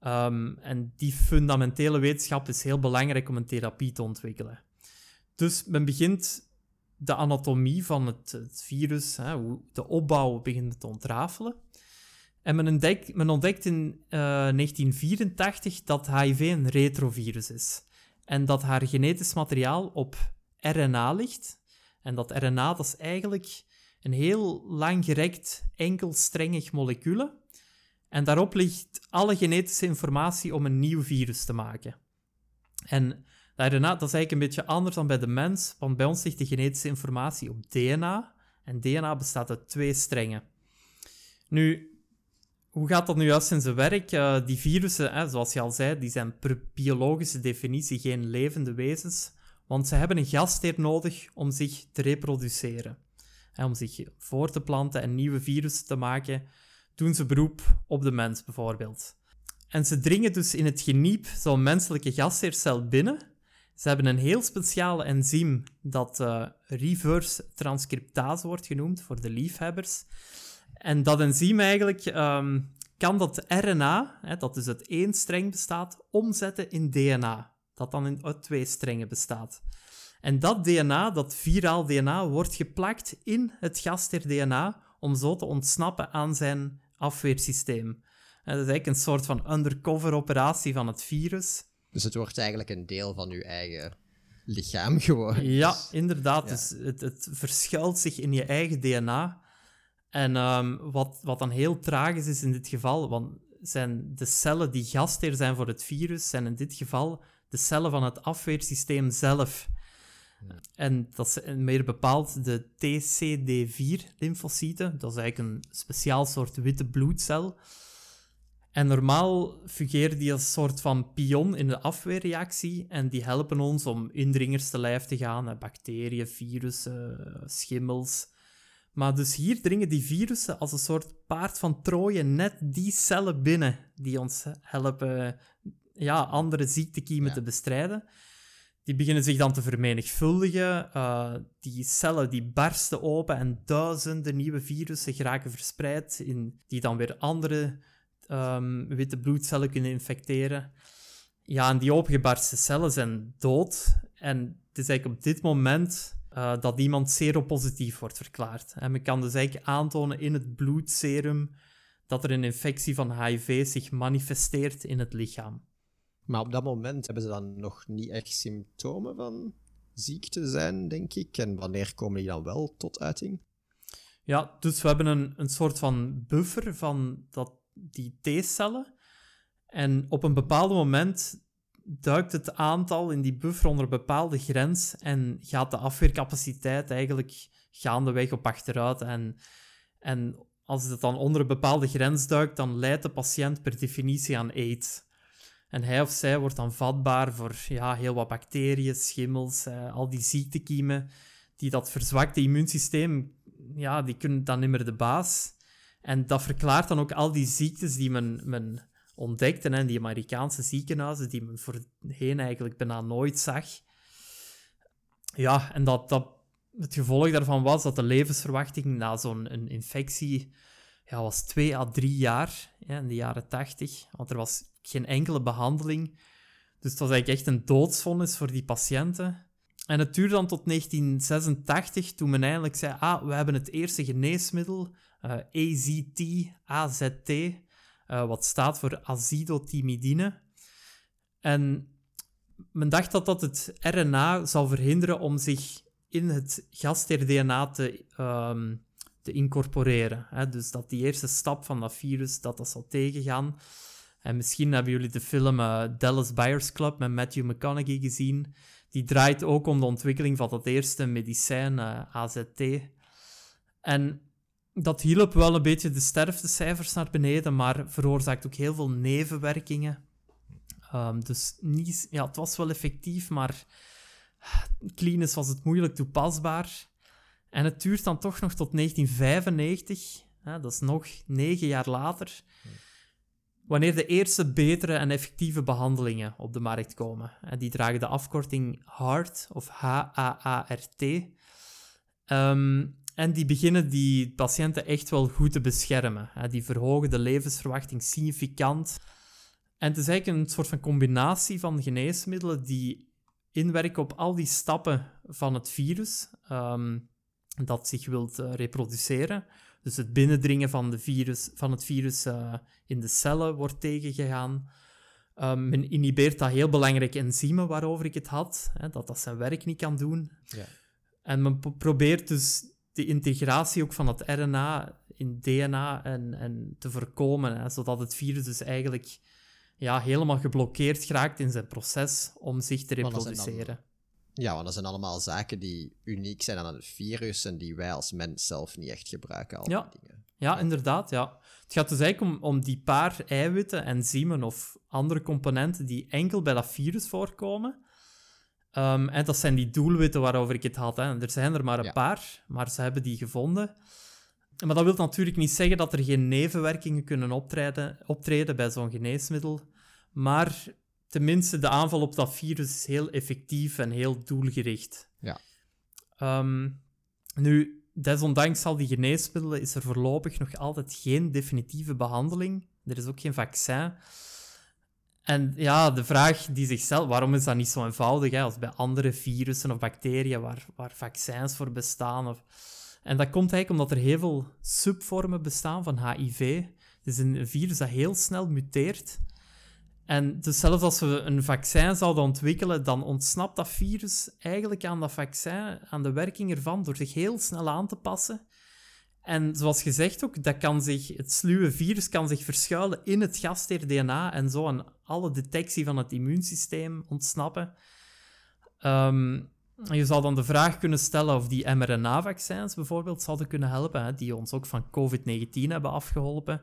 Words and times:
Um, 0.00 0.58
en 0.58 0.92
die 0.96 1.12
fundamentele 1.12 1.98
wetenschap 1.98 2.48
is 2.48 2.62
heel 2.62 2.78
belangrijk 2.78 3.28
om 3.28 3.36
een 3.36 3.46
therapie 3.46 3.92
te 3.92 4.02
ontwikkelen. 4.02 4.62
Dus 5.34 5.64
men 5.64 5.84
begint 5.84 6.48
de 6.96 7.14
anatomie 7.14 7.84
van 7.84 8.06
het, 8.06 8.32
het 8.32 8.62
virus, 8.62 9.16
hè, 9.16 9.34
hoe 9.34 9.60
de 9.72 9.88
opbouw 9.88 10.40
begint 10.40 10.80
te 10.80 10.86
ontrafelen. 10.86 11.54
En 12.46 12.56
men, 12.56 12.68
ontdekt, 12.68 13.14
men 13.14 13.42
in 13.42 14.04
uh, 14.08 14.48
eh, 14.48 14.56
1984 14.56 15.82
dat 15.82 16.06
HIV 16.06 16.40
een 16.40 16.68
retrovirus 16.68 17.50
is. 17.50 17.82
En 18.24 18.44
dat 18.44 18.62
haar 18.62 18.86
genetisch 18.86 19.34
materiaal 19.34 19.86
op 19.86 20.32
RNA 20.60 21.12
ligt. 21.12 21.58
En 22.02 22.14
dat 22.14 22.30
RNA 22.30 22.74
dat 22.74 22.86
is 22.86 22.96
eigenlijk 22.96 23.62
een 24.02 24.12
heel 24.12 24.64
langgerekt, 24.66 25.64
enkelstrengig 25.76 26.72
molecuul. 26.72 27.30
En 28.08 28.24
daarop 28.24 28.54
ligt 28.54 29.06
alle 29.10 29.36
genetische 29.36 29.86
informatie 29.86 30.54
om 30.54 30.66
een 30.66 30.78
nieuw 30.78 31.02
virus 31.02 31.44
te 31.44 31.52
maken. 31.52 31.96
En 32.84 33.24
dat 33.56 33.72
RNA 33.72 33.94
dat 33.94 34.08
is 34.08 34.14
eigenlijk 34.14 34.32
een 34.32 34.38
beetje 34.38 34.66
anders 34.66 34.94
dan 34.94 35.06
bij 35.06 35.18
de 35.18 35.26
mens, 35.26 35.76
want 35.78 35.96
bij 35.96 36.06
ons 36.06 36.24
ligt 36.24 36.38
de 36.38 36.46
genetische 36.46 36.88
informatie 36.88 37.50
op 37.50 37.70
DNA. 37.70 38.34
En 38.64 38.80
DNA 38.80 39.16
bestaat 39.16 39.50
uit 39.50 39.68
twee 39.68 39.94
strengen. 39.94 40.42
Nu, 41.48 41.90
hoe 42.76 42.88
gaat 42.88 43.06
dat 43.06 43.16
nu 43.16 43.24
juist 43.24 43.50
in 43.50 43.60
zijn 43.60 43.74
werk? 43.74 44.12
Uh, 44.12 44.46
die 44.46 44.58
virussen, 44.58 45.12
hè, 45.12 45.28
zoals 45.28 45.52
je 45.52 45.60
al 45.60 45.70
zei, 45.70 45.98
die 45.98 46.10
zijn 46.10 46.38
per 46.38 46.62
biologische 46.74 47.40
definitie 47.40 47.98
geen 47.98 48.26
levende 48.26 48.74
wezens, 48.74 49.32
want 49.66 49.88
ze 49.88 49.94
hebben 49.94 50.16
een 50.16 50.26
gastheer 50.26 50.74
nodig 50.76 51.28
om 51.34 51.50
zich 51.50 51.86
te 51.92 52.02
reproduceren. 52.02 52.98
Om 53.54 53.74
zich 53.74 54.00
voor 54.18 54.50
te 54.50 54.60
planten 54.60 55.02
en 55.02 55.14
nieuwe 55.14 55.40
virussen 55.40 55.86
te 55.86 55.96
maken, 55.96 56.42
doen 56.94 57.14
ze 57.14 57.26
beroep 57.26 57.62
op 57.86 58.02
de 58.02 58.12
mens 58.12 58.44
bijvoorbeeld. 58.44 59.16
En 59.68 59.86
ze 59.86 60.00
dringen 60.00 60.32
dus 60.32 60.54
in 60.54 60.64
het 60.64 60.80
geniep 60.80 61.26
zo'n 61.26 61.62
menselijke 61.62 62.12
gastheercel 62.12 62.88
binnen. 62.88 63.18
Ze 63.74 63.88
hebben 63.88 64.06
een 64.06 64.18
heel 64.18 64.42
speciale 64.42 65.04
enzym 65.04 65.62
dat 65.82 66.20
uh, 66.20 66.46
reverse 66.62 67.48
transcriptase 67.54 68.46
wordt 68.46 68.66
genoemd 68.66 69.02
voor 69.02 69.20
de 69.20 69.30
liefhebbers. 69.30 70.04
En 70.78 71.02
dat 71.02 71.20
enzym 71.20 71.60
eigenlijk 71.60 72.04
um, 72.06 72.74
kan 72.96 73.18
dat 73.18 73.44
RNA, 73.48 74.18
hè, 74.22 74.36
dat 74.36 74.54
dus 74.54 74.68
uit 74.68 74.88
één 74.88 75.14
streng 75.14 75.50
bestaat, 75.50 76.06
omzetten 76.10 76.70
in 76.70 76.90
DNA. 76.90 77.54
Dat 77.74 77.90
dan 77.90 78.06
in, 78.06 78.24
uit 78.24 78.42
twee 78.42 78.64
strengen 78.64 79.08
bestaat. 79.08 79.62
En 80.20 80.38
dat 80.38 80.64
DNA, 80.64 81.10
dat 81.10 81.34
viraal 81.34 81.86
DNA, 81.86 82.28
wordt 82.28 82.54
geplakt 82.54 83.16
in 83.22 83.52
het 83.60 83.78
gastheer-DNA 83.78 84.82
om 85.00 85.14
zo 85.14 85.36
te 85.36 85.44
ontsnappen 85.44 86.12
aan 86.12 86.34
zijn 86.34 86.80
afweersysteem. 86.96 87.86
En 87.86 88.56
dat 88.56 88.64
is 88.66 88.70
eigenlijk 88.70 88.86
een 88.86 89.02
soort 89.02 89.26
van 89.26 89.52
undercover 89.52 90.12
operatie 90.12 90.72
van 90.72 90.86
het 90.86 91.02
virus. 91.02 91.64
Dus 91.90 92.02
het 92.02 92.14
wordt 92.14 92.38
eigenlijk 92.38 92.70
een 92.70 92.86
deel 92.86 93.14
van 93.14 93.30
uw 93.30 93.40
eigen 93.40 93.96
lichaam 94.44 95.00
geworden. 95.00 95.50
Ja, 95.50 95.76
inderdaad. 95.90 96.48
Dus 96.48 96.74
het, 96.78 97.00
het 97.00 97.28
verschuilt 97.30 97.98
zich 97.98 98.18
in 98.18 98.32
je 98.32 98.44
eigen 98.44 98.80
DNA. 98.80 99.40
En 100.10 100.36
um, 100.36 100.90
wat, 100.90 101.20
wat 101.22 101.38
dan 101.38 101.50
heel 101.50 101.78
tragisch 101.78 102.26
is 102.26 102.42
in 102.42 102.52
dit 102.52 102.68
geval, 102.68 103.08
want 103.08 103.38
zijn 103.60 104.12
de 104.14 104.24
cellen 104.24 104.70
die 104.70 104.84
gastheer 104.84 105.34
zijn 105.34 105.56
voor 105.56 105.66
het 105.66 105.84
virus, 105.84 106.28
zijn 106.28 106.46
in 106.46 106.54
dit 106.54 106.74
geval 106.74 107.22
de 107.48 107.56
cellen 107.56 107.90
van 107.90 108.02
het 108.02 108.22
afweersysteem 108.22 109.10
zelf. 109.10 109.68
En 110.74 111.08
dat 111.14 111.26
is 111.26 111.38
meer 111.54 111.84
bepaald 111.84 112.44
de 112.44 112.64
TCD4-lymfocyten. 112.64 114.98
Dat 114.98 115.10
is 115.10 115.16
eigenlijk 115.16 115.38
een 115.38 115.64
speciaal 115.70 116.26
soort 116.26 116.56
witte 116.56 116.84
bloedcel. 116.84 117.58
En 118.72 118.86
normaal 118.86 119.54
fungeren 119.66 120.18
die 120.18 120.32
als 120.32 120.40
een 120.40 120.46
soort 120.46 120.80
van 120.80 121.12
pion 121.14 121.56
in 121.56 121.68
de 121.68 121.80
afweerreactie. 121.80 122.86
En 122.88 123.08
die 123.08 123.24
helpen 123.24 123.60
ons 123.60 123.86
om 123.86 124.10
indringers 124.12 124.70
te 124.70 124.78
lijf 124.78 125.04
te 125.04 125.16
gaan. 125.16 125.58
Bacteriën, 125.58 126.28
virussen, 126.28 127.42
schimmels. 127.44 128.26
Maar 128.96 129.14
dus 129.14 129.34
hier 129.34 129.62
dringen 129.62 129.88
die 129.88 130.04
virussen 130.04 130.58
als 130.58 130.72
een 130.72 130.78
soort 130.78 131.26
paard 131.26 131.58
van 131.58 131.82
Troje 131.82 132.22
net 132.22 132.54
die 132.60 132.92
cellen 132.92 133.42
binnen 133.42 133.78
die 133.94 134.20
ons 134.20 134.44
helpen 134.60 135.38
ja, 135.92 136.20
andere 136.20 136.66
ziektekiemen 136.66 137.32
te 137.32 137.42
bestrijden. 137.42 138.04
Die 138.84 138.94
beginnen 138.94 139.24
zich 139.24 139.36
dan 139.36 139.52
te 139.52 139.62
vermenigvuldigen. 139.62 140.90
Uh, 140.96 141.34
die 141.60 141.84
cellen 141.84 142.30
die 142.30 142.52
barsten 142.52 143.02
open 143.02 143.36
en 143.36 143.62
duizenden 143.64 144.36
nieuwe 144.36 144.60
virussen 144.60 145.14
geraken 145.14 145.50
verspreid, 145.50 146.18
in, 146.18 146.60
die 146.66 146.80
dan 146.80 146.96
weer 146.96 147.16
andere 147.16 147.78
um, 148.28 148.88
witte 148.88 149.18
bloedcellen 149.18 149.70
kunnen 149.70 149.90
infecteren. 149.90 150.72
Ja, 151.42 151.70
en 151.70 151.78
die 151.78 151.92
opengebarsten 151.92 152.58
cellen 152.58 152.92
zijn 152.92 153.34
dood. 153.38 153.96
En 154.14 154.60
het 154.68 154.78
is 154.78 154.88
eigenlijk 154.88 155.18
op 155.18 155.24
dit 155.24 155.42
moment 155.42 156.15
uh, 156.36 156.60
dat 156.60 156.80
iemand 156.80 157.10
seropositief 157.10 157.98
wordt 157.98 158.16
verklaard. 158.16 158.74
En 158.78 158.90
men 158.90 159.02
kan 159.02 159.20
dus 159.20 159.34
eigenlijk 159.34 159.66
aantonen 159.66 160.20
in 160.20 160.32
het 160.32 160.54
bloedserum 160.54 161.50
dat 162.06 162.24
er 162.24 162.30
een 162.30 162.44
infectie 162.44 162.94
van 162.94 163.22
HIV 163.22 163.66
zich 163.66 163.90
manifesteert 163.90 164.84
in 164.84 164.98
het 164.98 165.12
lichaam. 165.12 165.64
Maar 166.24 166.40
op 166.40 166.52
dat 166.52 166.64
moment 166.64 167.06
hebben 167.06 167.24
ze 167.24 167.30
dan 167.30 167.58
nog 167.60 167.86
niet 167.86 168.10
echt 168.10 168.28
symptomen 168.28 169.16
van 169.16 169.54
ziekte 169.92 170.46
zijn, 170.48 170.88
denk 170.88 171.14
ik. 171.14 171.38
En 171.38 171.56
wanneer 171.56 171.94
komen 171.94 172.18
die 172.18 172.28
dan 172.30 172.42
wel 172.42 172.74
tot 172.76 173.00
uiting? 173.00 173.40
Ja, 174.24 174.56
dus 174.60 174.82
we 174.82 174.88
hebben 174.88 175.06
een, 175.06 175.32
een 175.36 175.48
soort 175.48 175.78
van 175.78 176.24
buffer 176.26 176.74
van 176.74 177.26
dat, 177.30 177.52
die 177.72 178.18
T-cellen. 178.20 178.94
En 179.66 180.06
op 180.08 180.22
een 180.22 180.34
bepaald 180.34 180.70
moment 180.70 181.45
duikt 181.86 182.32
het 182.32 182.54
aantal 182.54 183.10
in 183.10 183.20
die 183.20 183.36
buffer 183.36 183.68
onder 183.68 183.84
een 183.84 183.90
bepaalde 183.90 184.38
grens 184.38 184.96
en 184.96 185.38
gaat 185.40 185.70
de 185.70 185.76
afweercapaciteit 185.76 186.90
eigenlijk 186.90 187.48
gaandeweg 187.70 188.32
op 188.32 188.46
achteruit. 188.46 189.00
En, 189.00 189.36
en 189.98 190.46
als 190.64 190.84
het 190.84 191.00
dan 191.00 191.16
onder 191.16 191.40
een 191.40 191.46
bepaalde 191.46 191.88
grens 191.88 192.26
duikt, 192.26 192.56
dan 192.56 192.78
leidt 192.78 193.02
de 193.02 193.10
patiënt 193.10 193.62
per 193.62 193.78
definitie 193.78 194.38
aan 194.38 194.52
AIDS. 194.52 195.04
En 195.68 195.82
hij 195.82 196.00
of 196.00 196.10
zij 196.10 196.38
wordt 196.38 196.56
dan 196.56 196.72
vatbaar 196.72 197.34
voor 197.34 197.54
ja, 197.68 197.94
heel 197.94 198.14
wat 198.14 198.28
bacteriën, 198.28 198.94
schimmels, 198.94 199.66
eh, 199.66 199.94
al 199.94 200.10
die 200.10 200.20
ziektekiemen 200.20 201.10
die 201.56 201.70
dat 201.70 201.90
verzwakte 201.90 202.40
immuunsysteem, 202.40 203.32
ja, 203.74 204.02
die 204.02 204.16
kunnen 204.16 204.44
dan 204.44 204.60
niet 204.60 204.70
meer 204.70 204.84
de 204.84 204.94
baas. 204.94 205.54
En 206.00 206.26
dat 206.26 206.42
verklaart 206.42 206.88
dan 206.88 206.98
ook 206.98 207.12
al 207.12 207.32
die 207.32 207.46
ziektes 207.46 207.96
die 207.96 208.10
men, 208.10 208.40
men 208.44 208.88
ontdekte, 209.16 209.68
en 209.68 209.86
die 209.86 209.98
Amerikaanse 209.98 210.62
ziekenhuizen, 210.62 211.28
die 211.28 211.42
men 211.42 211.58
voorheen 211.58 212.40
eigenlijk 212.40 212.76
bijna 212.76 213.00
nooit 213.00 213.38
zag. 213.38 213.66
Ja, 215.34 215.72
en 215.72 215.84
dat, 215.84 216.08
dat 216.08 216.36
het 216.78 216.94
gevolg 216.94 217.30
daarvan 217.30 217.62
was 217.62 217.82
dat 217.82 217.96
de 217.96 218.02
levensverwachting 218.02 218.84
na 218.84 219.16
zo'n 219.16 219.46
infectie 219.46 220.52
ja, 221.04 221.22
was 221.22 221.46
twee 221.46 221.76
à 221.76 221.84
drie 221.84 222.16
jaar 222.16 222.74
ja, 222.78 222.98
in 222.98 223.08
de 223.08 223.14
jaren 223.14 223.48
tachtig. 223.48 224.06
Want 224.10 224.30
er 224.30 224.36
was 224.36 224.62
geen 224.82 225.06
enkele 225.06 225.42
behandeling. 225.42 226.18
Dus 226.80 226.90
het 226.90 227.00
was 227.00 227.10
eigenlijk 227.10 227.38
echt 227.38 227.48
een 227.48 227.64
doodsvonnis 227.64 228.36
voor 228.36 228.50
die 228.50 228.64
patiënten. 228.64 229.46
En 229.86 229.98
het 229.98 230.14
duurde 230.14 230.34
dan 230.34 230.46
tot 230.46 230.66
1986, 230.66 232.12
toen 232.12 232.30
men 232.30 232.42
eindelijk 232.42 232.76
zei: 232.76 232.96
Ah, 232.98 233.26
we 233.26 233.34
hebben 233.34 233.54
het 233.54 233.72
eerste 233.72 234.04
geneesmiddel, 234.04 234.94
eh, 235.20 235.30
AZT, 235.52 236.22
AZT, 236.64 237.32
uh, 238.08 238.26
wat 238.26 238.44
staat 238.44 238.78
voor 238.78 239.00
azidotimidine. 239.02 240.40
En 241.40 241.88
men 242.72 242.88
dacht 242.88 243.12
dat 243.12 243.26
dat 243.26 243.40
het 243.40 243.72
RNA 243.80 244.44
zou 244.44 244.68
verhinderen 244.68 245.18
om 245.18 245.38
zich 245.38 245.82
in 246.08 246.28
het 246.28 246.66
gaster-DNA 246.70 247.66
te, 247.66 248.04
um, 248.20 248.84
te 249.22 249.32
incorporeren. 249.32 250.26
Hè? 250.30 250.48
Dus 250.48 250.70
dat 250.70 250.90
die 250.90 251.04
eerste 251.04 251.26
stap 251.26 251.64
van 251.64 251.80
dat 251.80 251.94
virus, 251.94 252.40
dat 252.40 252.56
dat 252.56 252.68
zal 252.68 252.86
tegengaan. 252.86 253.58
En 254.20 254.36
misschien 254.36 254.72
hebben 254.72 254.92
jullie 254.92 255.08
de 255.08 255.20
film 255.20 255.60
uh, 255.60 255.84
Dallas 255.98 256.32
Buyers 256.32 256.72
Club 256.72 256.98
met 256.98 257.10
Matthew 257.10 257.44
McConaughey 257.44 257.98
gezien. 257.98 258.54
Die 258.90 259.04
draait 259.04 259.42
ook 259.42 259.66
om 259.66 259.80
de 259.80 259.86
ontwikkeling 259.86 260.36
van 260.36 260.48
dat 260.48 260.66
eerste 260.66 261.06
medicijn, 261.06 261.78
eh, 261.78 262.16
AZT. 262.16 262.62
En 263.80 264.20
dat 264.78 265.00
hielp 265.00 265.32
wel 265.32 265.54
een 265.54 265.62
beetje 265.62 265.90
de 265.90 266.00
sterftecijfers 266.00 266.92
naar 266.92 267.10
beneden, 267.10 267.56
maar 267.56 267.84
veroorzaakt 267.86 268.46
ook 268.46 268.54
heel 268.54 268.74
veel 268.74 268.90
nevenwerkingen. 268.90 270.04
Um, 270.94 271.24
dus 271.24 271.56
niet, 271.60 272.06
ja, 272.10 272.26
het 272.26 272.36
was 272.36 272.56
wel 272.56 272.70
effectief, 272.70 273.30
maar 273.30 273.64
klinisch 274.94 275.34
was 275.34 275.48
het 275.48 275.64
moeilijk 275.64 275.94
toepasbaar. 275.94 276.88
En 277.50 277.64
het 277.64 277.82
duurt 277.82 278.04
dan 278.04 278.18
toch 278.18 278.40
nog 278.40 278.54
tot 278.54 278.72
1995, 278.72 280.24
hè, 280.42 280.60
dat 280.60 280.72
is 280.72 280.80
nog 280.80 281.06
negen 281.26 281.66
jaar 281.66 281.88
later, 281.88 282.42
wanneer 283.66 283.94
de 283.94 284.06
eerste 284.06 284.52
betere 284.52 284.94
en 284.94 285.10
effectieve 285.10 285.62
behandelingen 285.62 286.34
op 286.38 286.52
de 286.52 286.60
markt 286.60 286.94
komen. 286.94 287.32
En 287.40 287.58
die 287.58 287.70
dragen 287.70 288.00
de 288.00 288.06
afkorting 288.06 288.82
HAART 288.84 289.48
of 289.52 289.68
H-A-A-R-T. 289.68 291.02
Ehm, 292.24 292.86
en 293.16 293.32
die 293.32 293.44
beginnen 293.44 293.88
die 293.88 294.34
patiënten 294.34 294.86
echt 294.86 295.10
wel 295.10 295.28
goed 295.28 295.52
te 295.52 295.60
beschermen. 295.60 296.30
Die 296.50 296.64
verhogen 296.64 297.10
de 297.10 297.18
levensverwachting 297.18 298.02
significant. 298.02 298.98
En 299.78 299.88
het 299.88 299.96
is 299.96 300.08
eigenlijk 300.08 300.38
een 300.38 300.50
soort 300.50 300.68
van 300.68 300.80
combinatie 300.80 301.60
van 301.60 301.82
geneesmiddelen 301.82 302.64
die 302.64 303.12
inwerken 303.52 304.02
op 304.02 304.12
al 304.12 304.34
die 304.34 304.46
stappen 304.46 305.10
van 305.24 305.54
het 305.54 305.70
virus 305.70 306.30
um, 306.52 307.08
dat 307.64 307.88
zich 307.88 308.06
wilt 308.06 308.38
uh, 308.38 308.54
reproduceren. 308.54 309.44
Dus 309.82 309.96
het 309.96 310.12
binnendringen 310.12 310.70
van, 310.70 310.90
de 310.90 310.98
virus, 310.98 311.50
van 311.54 311.70
het 311.70 311.84
virus 311.84 312.26
uh, 312.26 312.54
in 312.86 313.00
de 313.00 313.08
cellen 313.08 313.54
wordt 313.54 313.80
tegengegaan. 313.80 314.70
Um, 315.42 315.68
men 315.68 315.90
inhibeert 315.90 316.38
dat 316.38 316.50
heel 316.50 316.68
belangrijke 316.68 317.18
enzymen 317.18 317.68
waarover 317.68 318.04
ik 318.04 318.14
het 318.14 318.26
had, 318.26 318.70
hè, 318.72 318.88
dat 318.88 319.06
dat 319.06 319.18
zijn 319.18 319.36
werk 319.36 319.64
niet 319.64 319.78
kan 319.78 319.96
doen. 319.96 320.30
Ja. 320.44 320.64
En 321.22 321.42
men 321.42 321.58
probeert 321.78 322.28
dus 322.28 322.74
de 322.96 323.06
integratie 323.06 323.82
ook 323.82 323.92
van 323.92 324.06
het 324.06 324.22
RNA 324.26 324.98
in 325.14 325.40
DNA 325.40 326.04
en, 326.04 326.34
en 326.34 326.76
te 326.78 326.90
voorkomen, 326.90 327.60
hè, 327.60 327.70
zodat 327.70 327.98
het 327.98 328.14
virus 328.14 328.44
dus 328.44 328.60
eigenlijk 328.60 329.18
ja, 329.76 330.00
helemaal 330.00 330.38
geblokkeerd 330.38 331.04
geraakt 331.04 331.40
in 331.40 331.50
zijn 331.50 331.66
proces 331.66 332.32
om 332.38 332.60
zich 332.60 332.84
te 332.84 332.94
reproduceren. 332.94 333.80
ja, 334.32 334.52
want 334.52 334.64
dat 334.64 334.72
zijn 334.74 334.86
allemaal 334.86 335.20
zaken 335.20 335.58
die 335.58 335.96
uniek 336.04 336.42
zijn 336.42 336.58
aan 336.58 336.74
het 336.74 336.84
virus 336.84 337.44
en 337.44 337.58
die 337.58 337.74
wij 337.74 337.92
als 337.92 338.12
mens 338.12 338.46
zelf 338.46 338.76
niet 338.76 338.88
echt 338.88 339.08
gebruiken. 339.08 339.58
Al 339.58 339.70
ja. 339.70 339.88
Die 339.90 340.00
dingen. 340.00 340.24
ja, 340.36 340.58
inderdaad. 340.58 341.10
Ja. 341.10 341.38
Het 341.62 341.72
gaat 341.72 341.88
dus 341.88 342.00
eigenlijk 342.00 342.34
om, 342.34 342.42
om 342.42 342.60
die 342.60 342.82
paar 342.84 343.16
eiwitten, 343.26 343.84
enzymen 343.84 344.42
of 344.42 344.76
andere 344.88 345.22
componenten 345.22 345.86
die 345.86 346.06
enkel 346.08 346.42
bij 346.42 346.54
dat 346.54 346.66
virus 346.66 347.08
voorkomen. 347.08 347.85
Um, 348.78 349.08
en 349.08 349.24
dat 349.24 349.36
zijn 349.36 349.54
die 349.54 349.70
doelwitten 349.70 350.20
waarover 350.20 350.54
ik 350.54 350.62
het 350.62 350.76
had. 350.76 350.96
Hè. 350.96 351.20
Er 351.20 351.30
zijn 351.30 351.54
er 351.54 351.64
maar 351.64 351.78
een 351.84 351.92
paar, 351.92 352.44
maar 352.46 352.70
ze 352.70 352.82
hebben 352.82 353.02
die 353.02 353.16
gevonden. 353.16 353.74
Maar 354.66 354.74
dat 354.74 354.84
wil 354.84 354.94
natuurlijk 354.94 355.36
niet 355.36 355.50
zeggen 355.50 355.76
dat 355.76 355.92
er 355.92 356.04
geen 356.04 356.28
nevenwerkingen 356.28 357.04
kunnen 357.04 357.30
optreden, 357.30 357.98
optreden 358.06 358.56
bij 358.56 358.70
zo'n 358.70 358.90
geneesmiddel. 358.90 359.60
Maar 360.12 360.64
tenminste, 361.08 361.58
de 361.58 361.68
aanval 361.68 362.00
op 362.00 362.14
dat 362.14 362.34
virus 362.34 362.74
is 362.74 362.86
heel 362.86 363.10
effectief 363.10 363.78
en 363.78 363.90
heel 363.90 364.24
doelgericht. 364.24 365.10
Ja. 365.20 365.38
Um, 366.38 366.82
nu, 367.34 367.84
desondanks 367.94 368.64
al 368.64 368.76
die 368.76 368.86
geneesmiddelen 368.86 369.60
is 369.60 369.74
er 369.74 369.82
voorlopig 369.82 370.38
nog 370.38 370.54
altijd 370.54 370.94
geen 370.94 371.32
definitieve 371.32 371.94
behandeling. 371.94 372.68
Er 372.84 372.96
is 372.96 373.06
ook 373.06 373.20
geen 373.20 373.34
vaccin. 373.34 373.92
En 375.26 375.52
ja, 375.56 375.90
de 375.90 376.04
vraag 376.04 376.46
die 376.50 376.66
zich 376.66 376.80
stelt, 376.80 377.08
waarom 377.08 377.34
is 377.34 377.44
dat 377.44 377.56
niet 377.56 377.68
zo 377.68 377.84
eenvoudig 377.84 378.30
hè, 378.30 378.42
als 378.42 378.58
bij 378.58 378.68
andere 378.68 379.12
virussen 379.12 379.70
of 379.70 379.78
bacteriën 379.78 380.40
waar, 380.40 380.66
waar 380.76 380.92
vaccins 380.94 381.56
voor 381.56 381.72
bestaan? 381.72 382.28
Of... 382.28 382.44
En 383.02 383.16
dat 383.16 383.30
komt 383.30 383.52
eigenlijk 383.52 383.70
omdat 383.70 383.98
er 383.98 384.04
heel 384.04 384.18
veel 384.18 384.46
subvormen 384.60 385.42
bestaan 385.42 385.82
van 385.82 386.08
HIV. 386.08 386.62
Het 386.96 387.06
is 387.06 387.18
een 387.18 387.46
virus 387.46 387.78
dat 387.78 387.88
heel 387.88 388.14
snel 388.14 388.48
muteert. 388.48 389.18
En 390.04 390.40
dus 390.40 390.60
zelfs 390.60 390.82
als 390.82 391.00
we 391.00 391.06
een 391.06 391.42
vaccin 391.42 391.96
zouden 391.96 392.22
ontwikkelen, 392.22 392.84
dan 392.84 393.04
ontsnapt 393.04 393.56
dat 393.56 393.68
virus 393.68 394.30
eigenlijk 394.38 394.84
aan 394.84 395.00
dat 395.00 395.12
vaccin, 395.12 395.78
aan 395.90 396.02
de 396.02 396.12
werking 396.12 396.50
ervan, 396.50 396.82
door 396.82 396.96
zich 396.96 397.14
heel 397.14 397.38
snel 397.38 397.68
aan 397.68 397.86
te 397.86 397.96
passen. 397.96 398.46
En 399.26 399.56
zoals 399.56 399.82
gezegd 399.82 400.24
ook, 400.24 400.42
dat 400.42 400.56
kan 400.56 400.82
zich, 400.82 401.16
het 401.16 401.32
sluwe 401.32 401.72
virus 401.72 402.08
kan 402.08 402.28
zich 402.28 402.44
verschuilen 402.44 403.00
in 403.04 403.20
het 403.20 403.36
gaster-DNA 403.36 404.32
en 404.32 404.50
zo 404.50 404.66
aan 404.66 404.84
alle 405.04 405.30
detectie 405.30 405.84
van 405.84 405.96
het 405.96 406.12
immuunsysteem 406.12 407.04
ontsnappen. 407.08 407.74
Um, 408.82 409.48
je 409.82 410.06
zou 410.06 410.22
dan 410.22 410.34
de 410.34 410.44
vraag 410.44 410.78
kunnen 410.78 410.98
stellen 410.98 411.36
of 411.36 411.48
die 411.48 411.74
mRNA-vaccins 411.74 412.74
bijvoorbeeld 412.74 413.22
zouden 413.22 413.46
kunnen 413.46 413.68
helpen, 413.68 414.04
hè, 414.04 414.14
die 414.14 414.36
ons 414.36 414.52
ook 414.52 414.66
van 414.66 414.90
COVID-19 414.90 415.48
hebben 415.52 415.90
afgeholpen. 415.90 416.62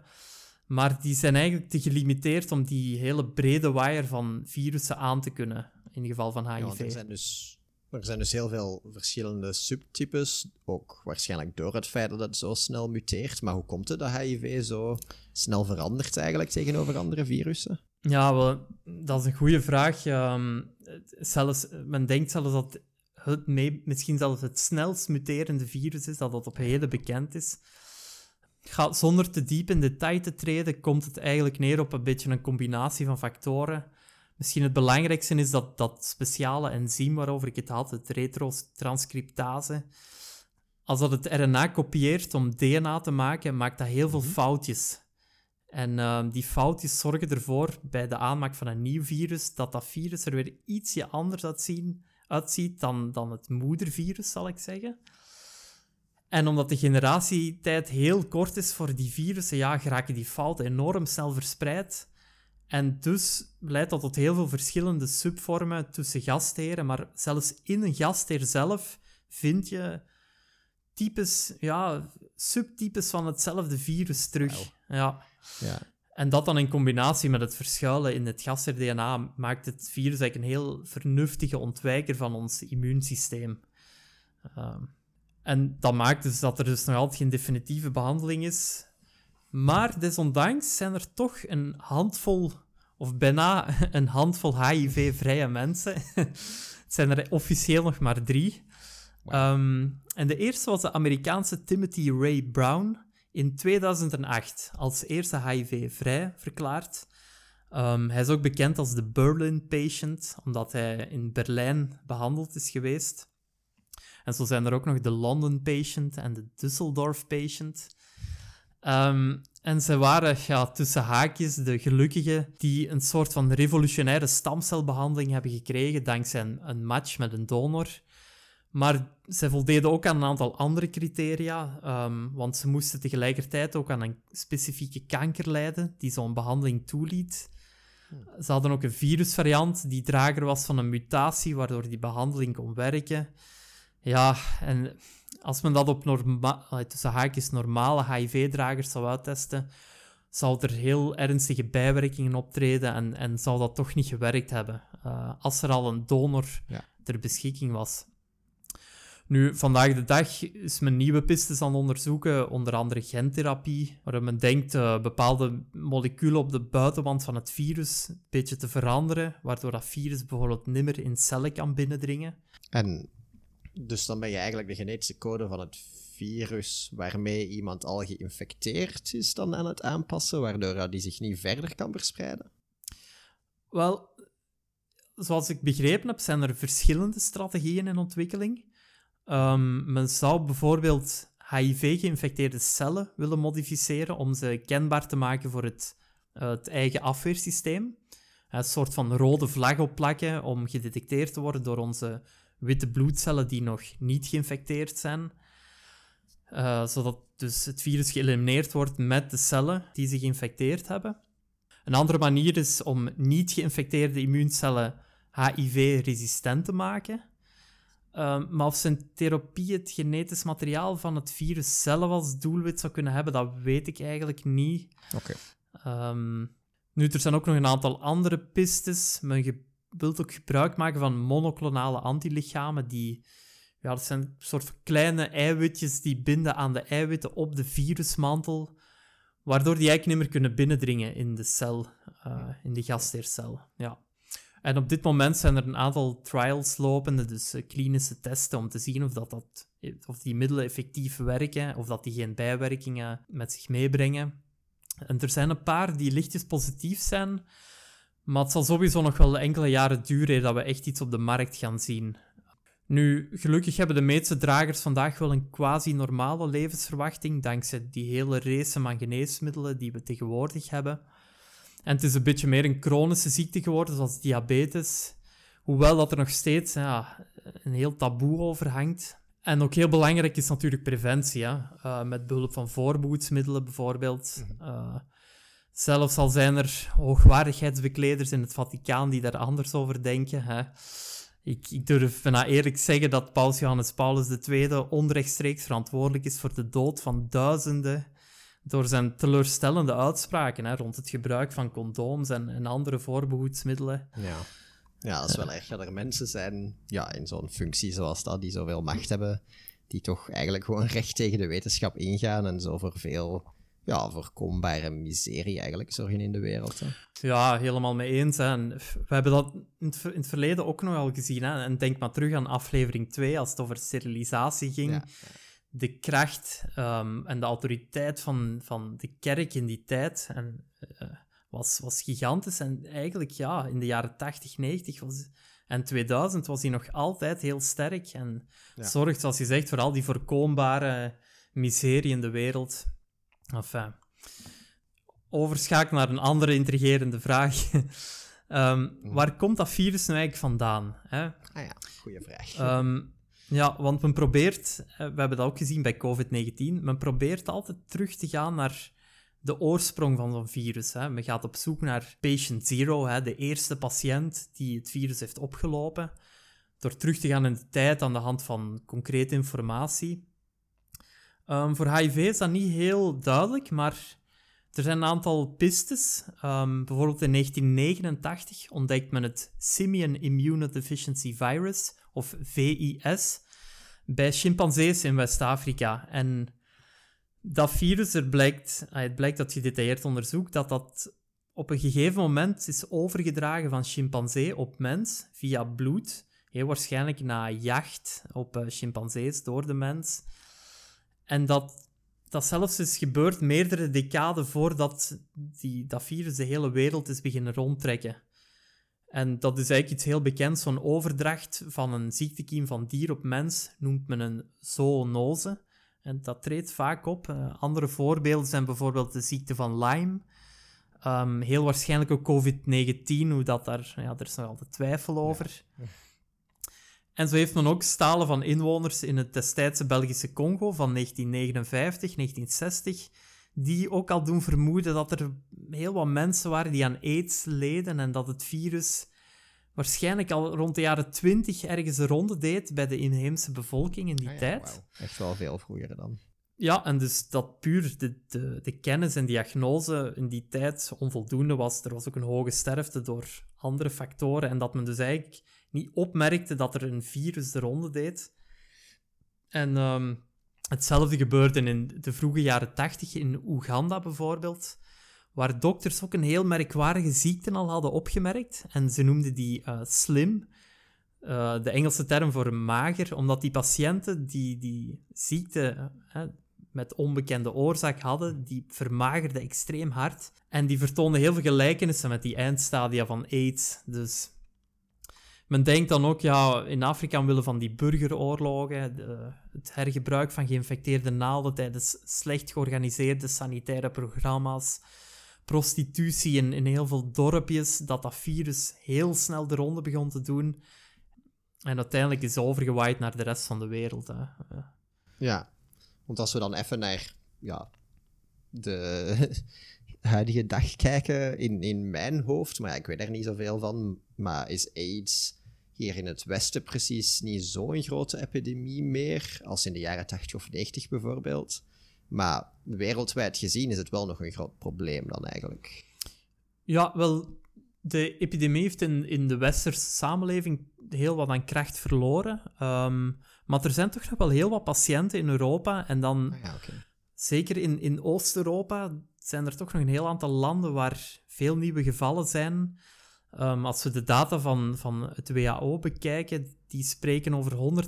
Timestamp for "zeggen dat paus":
292.78-293.60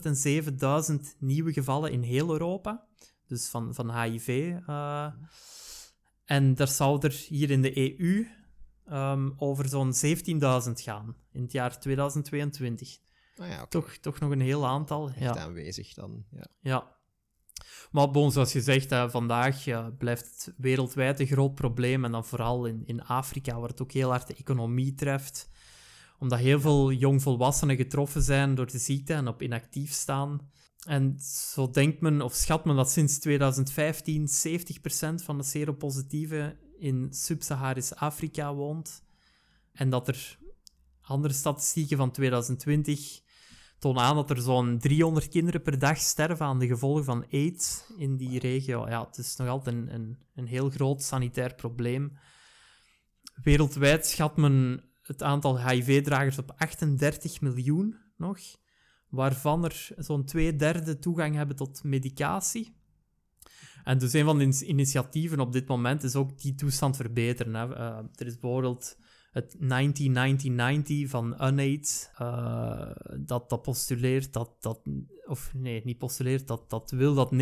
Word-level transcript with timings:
107.000 0.91 0.95
nieuwe 1.19 1.53
gevallen 1.53 1.91
in 1.91 2.01
heel 2.01 2.31
Europa. 2.31 2.85
Dus 3.27 3.49
van, 3.49 3.73
van 3.73 4.01
HIV. 4.01 4.27
Uh, 4.27 4.59
eh. 4.67 5.11
en 6.25 6.55
daar 6.55 6.67
zou 6.67 6.99
er 7.01 7.11
hier 7.27 7.51
in 7.51 7.61
de 7.61 7.99
EU 7.99 8.27
um, 8.91 9.33
over 9.37 9.67
zo'n 9.67 9.93
17.000 9.93 10.71
gaan 10.73 11.15
in 11.31 11.41
het 11.41 11.51
jaar 11.51 11.79
2022. 11.79 12.97
Ah 13.37 13.47
ja, 13.47 13.53
okay. 13.53 13.67
toch, 13.67 13.97
toch 13.97 14.19
nog 14.19 14.31
een 14.31 14.41
heel 14.41 14.67
aantal. 14.67 15.09
Echt 15.09 15.19
ja. 15.19 15.37
aanwezig 15.37 15.93
dan. 15.93 16.25
Ja. 16.31 16.47
ja. 16.61 16.94
Maar 17.91 18.11
bon, 18.11 18.31
zoals 18.31 18.53
je 18.53 18.61
zegt, 18.61 18.91
uh, 18.91 19.09
vandaag 19.09 19.63
ja, 19.63 19.89
blijft 19.97 20.25
het 20.25 20.53
wereldwijd 20.57 21.19
een 21.19 21.27
groot 21.27 21.55
probleem. 21.55 22.05
En 22.05 22.11
dan 22.11 22.25
vooral 22.25 22.65
in, 22.65 22.83
in 22.85 23.03
Afrika, 23.03 23.59
waar 23.59 23.69
het 23.69 23.81
ook 23.81 23.91
heel 23.91 24.09
hard 24.09 24.27
de 24.27 24.35
economie 24.35 24.93
treft. 24.93 25.49
Omdat 26.19 26.39
heel 26.39 26.59
veel 26.59 26.91
jongvolwassenen 26.91 27.75
getroffen 27.75 28.21
zijn 28.21 28.55
door 28.55 28.71
de 28.71 28.77
ziekte 28.77 29.13
en 29.13 29.27
op 29.27 29.41
inactief 29.41 29.91
staan. 29.91 30.49
En 30.87 31.19
zo 31.53 31.69
denkt 31.69 32.01
men, 32.01 32.21
of 32.21 32.33
schat 32.33 32.65
men 32.65 32.75
dat 32.75 32.91
sinds 32.91 33.19
2015 33.19 34.27
70% 34.27 35.23
van 35.23 35.37
de 35.37 35.43
seropositieven 35.43 36.57
in 36.77 37.07
Sub-Saharisch 37.11 37.95
Afrika 37.95 38.53
woont. 38.53 39.03
En 39.71 39.89
dat 39.89 40.07
er 40.07 40.37
andere 41.01 41.33
statistieken 41.33 41.97
van 41.97 42.11
2020 42.11 43.21
tonen 43.79 44.01
aan 44.01 44.15
dat 44.15 44.29
er 44.29 44.41
zo'n 44.41 44.79
300 44.79 45.29
kinderen 45.29 45.61
per 45.61 45.79
dag 45.79 45.97
sterven 45.97 46.45
aan 46.45 46.59
de 46.59 46.67
gevolgen 46.67 47.03
van 47.03 47.25
AIDS 47.31 47.93
in 47.97 48.17
die 48.17 48.39
regio. 48.39 48.89
Ja, 48.89 49.05
het 49.05 49.17
is 49.17 49.35
nog 49.35 49.47
altijd 49.47 49.75
een, 49.75 49.93
een, 49.93 50.17
een 50.35 50.47
heel 50.47 50.69
groot 50.69 51.03
sanitair 51.03 51.55
probleem. 51.55 52.17
Wereldwijd 53.43 54.05
schat 54.05 54.37
men 54.37 54.83
het 55.01 55.23
aantal 55.23 55.67
HIV-dragers 55.67 56.37
op 56.37 56.53
38 56.57 57.41
miljoen 57.41 57.95
nog, 58.17 58.39
waarvan 59.09 59.63
er 59.63 59.89
zo'n 59.97 60.25
twee 60.25 60.55
derde 60.55 60.99
toegang 60.99 61.35
hebben 61.35 61.55
tot 61.55 61.83
medicatie. 61.83 62.75
En 63.83 63.97
dus 63.97 64.13
een 64.13 64.25
van 64.25 64.37
de 64.37 64.65
initiatieven 64.65 65.39
op 65.39 65.53
dit 65.53 65.67
moment 65.67 66.03
is 66.03 66.15
ook 66.15 66.39
die 66.41 66.55
toestand 66.55 66.95
verbeteren. 66.95 67.53
Hè. 67.53 67.67
Uh, 67.69 67.97
er 68.15 68.25
is 68.25 68.39
bijvoorbeeld 68.39 68.97
het 69.35 69.55
1990 69.59 71.09
van 71.09 71.35
UNAIDS, 71.41 72.09
uh, 72.21 72.91
dat, 73.19 73.49
dat 73.49 73.61
postuleert 73.61 74.33
dat, 74.33 74.49
dat, 74.59 74.81
of 75.25 75.53
nee, 75.53 75.81
niet 75.83 75.97
postuleert, 75.97 76.47
dat, 76.47 76.69
dat 76.69 76.91
wil 76.91 77.13
dat 77.13 77.33
90% 77.33 77.35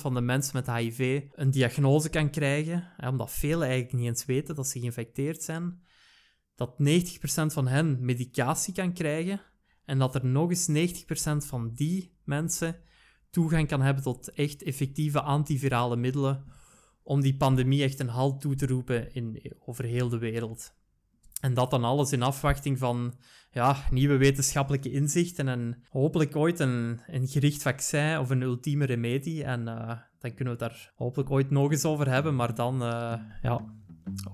van 0.00 0.14
de 0.14 0.20
mensen 0.20 0.56
met 0.56 0.76
HIV 0.76 1.22
een 1.32 1.50
diagnose 1.50 2.08
kan 2.08 2.30
krijgen, 2.30 2.92
hè, 2.96 3.08
omdat 3.08 3.30
velen 3.30 3.68
eigenlijk 3.68 3.92
niet 3.92 4.06
eens 4.06 4.24
weten 4.24 4.54
dat 4.54 4.68
ze 4.68 4.78
geïnfecteerd 4.78 5.42
zijn. 5.42 5.82
Dat 6.54 6.76
90% 6.78 7.52
van 7.52 7.66
hen 7.66 8.04
medicatie 8.04 8.74
kan 8.74 8.92
krijgen 8.92 9.40
en 9.84 9.98
dat 9.98 10.14
er 10.14 10.26
nog 10.26 10.50
eens 10.50 10.68
90% 10.68 11.46
van 11.46 11.72
die 11.74 12.18
mensen 12.24 12.76
toegang 13.30 13.68
kan 13.68 13.80
hebben 13.80 14.02
tot 14.02 14.32
echt 14.32 14.62
effectieve 14.62 15.20
antivirale 15.20 15.96
middelen 15.96 16.44
om 17.02 17.20
die 17.20 17.36
pandemie 17.36 17.82
echt 17.82 18.00
een 18.00 18.08
halt 18.08 18.40
toe 18.40 18.54
te 18.54 18.66
roepen 18.66 19.14
in, 19.14 19.54
over 19.58 19.84
heel 19.84 20.08
de 20.08 20.18
wereld. 20.18 20.80
En 21.42 21.54
dat 21.54 21.70
dan 21.70 21.84
alles 21.84 22.12
in 22.12 22.22
afwachting 22.22 22.78
van 22.78 23.14
ja, 23.50 23.76
nieuwe 23.90 24.16
wetenschappelijke 24.16 24.90
inzichten 24.90 25.48
en 25.48 25.82
hopelijk 25.90 26.36
ooit 26.36 26.60
een, 26.60 27.00
een 27.06 27.28
gericht 27.28 27.62
vaccin 27.62 28.18
of 28.18 28.30
een 28.30 28.42
ultieme 28.42 28.84
remedie. 28.84 29.44
En 29.44 29.60
uh, 29.60 29.88
dan 30.18 30.34
kunnen 30.34 30.58
we 30.58 30.64
het 30.64 30.72
daar 30.72 30.92
hopelijk 30.94 31.30
ooit 31.30 31.50
nog 31.50 31.70
eens 31.70 31.84
over 31.84 32.08
hebben, 32.08 32.34
maar 32.36 32.54
dan, 32.54 32.82
uh, 32.82 33.14
ja, 33.42 33.64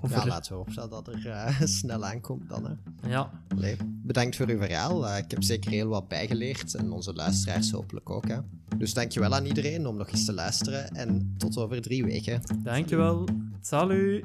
Over... 0.01 0.17
Ja, 0.17 0.27
laten 0.27 0.53
we 0.53 0.59
hopen 0.59 0.91
dat 0.91 1.09
er 1.09 1.27
uh, 1.27 1.61
snel 1.81 2.05
aankomt 2.05 2.49
dan. 2.49 2.65
Hè. 2.65 3.09
Ja. 3.09 3.31
Allee, 3.49 3.77
bedankt 3.85 4.37
voor 4.37 4.49
uw 4.49 4.59
verhaal. 4.59 5.17
Ik 5.17 5.31
heb 5.31 5.43
zeker 5.43 5.71
heel 5.71 5.89
wat 5.89 6.09
bijgeleerd 6.09 6.75
en 6.75 6.93
onze 6.93 7.13
luisteraars 7.13 7.71
hopelijk 7.71 8.11
ook. 8.11 8.29
Hè. 8.29 8.39
Dus 8.77 8.95
dankjewel 8.95 9.35
aan 9.35 9.47
iedereen 9.47 9.87
om 9.87 9.97
nog 9.97 10.09
eens 10.09 10.25
te 10.25 10.33
luisteren 10.33 10.91
en 10.91 11.35
tot 11.39 11.59
over 11.59 11.81
drie 11.83 12.05
weken. 12.05 12.43
Dankjewel. 12.63 13.29
Salut. 13.61 14.25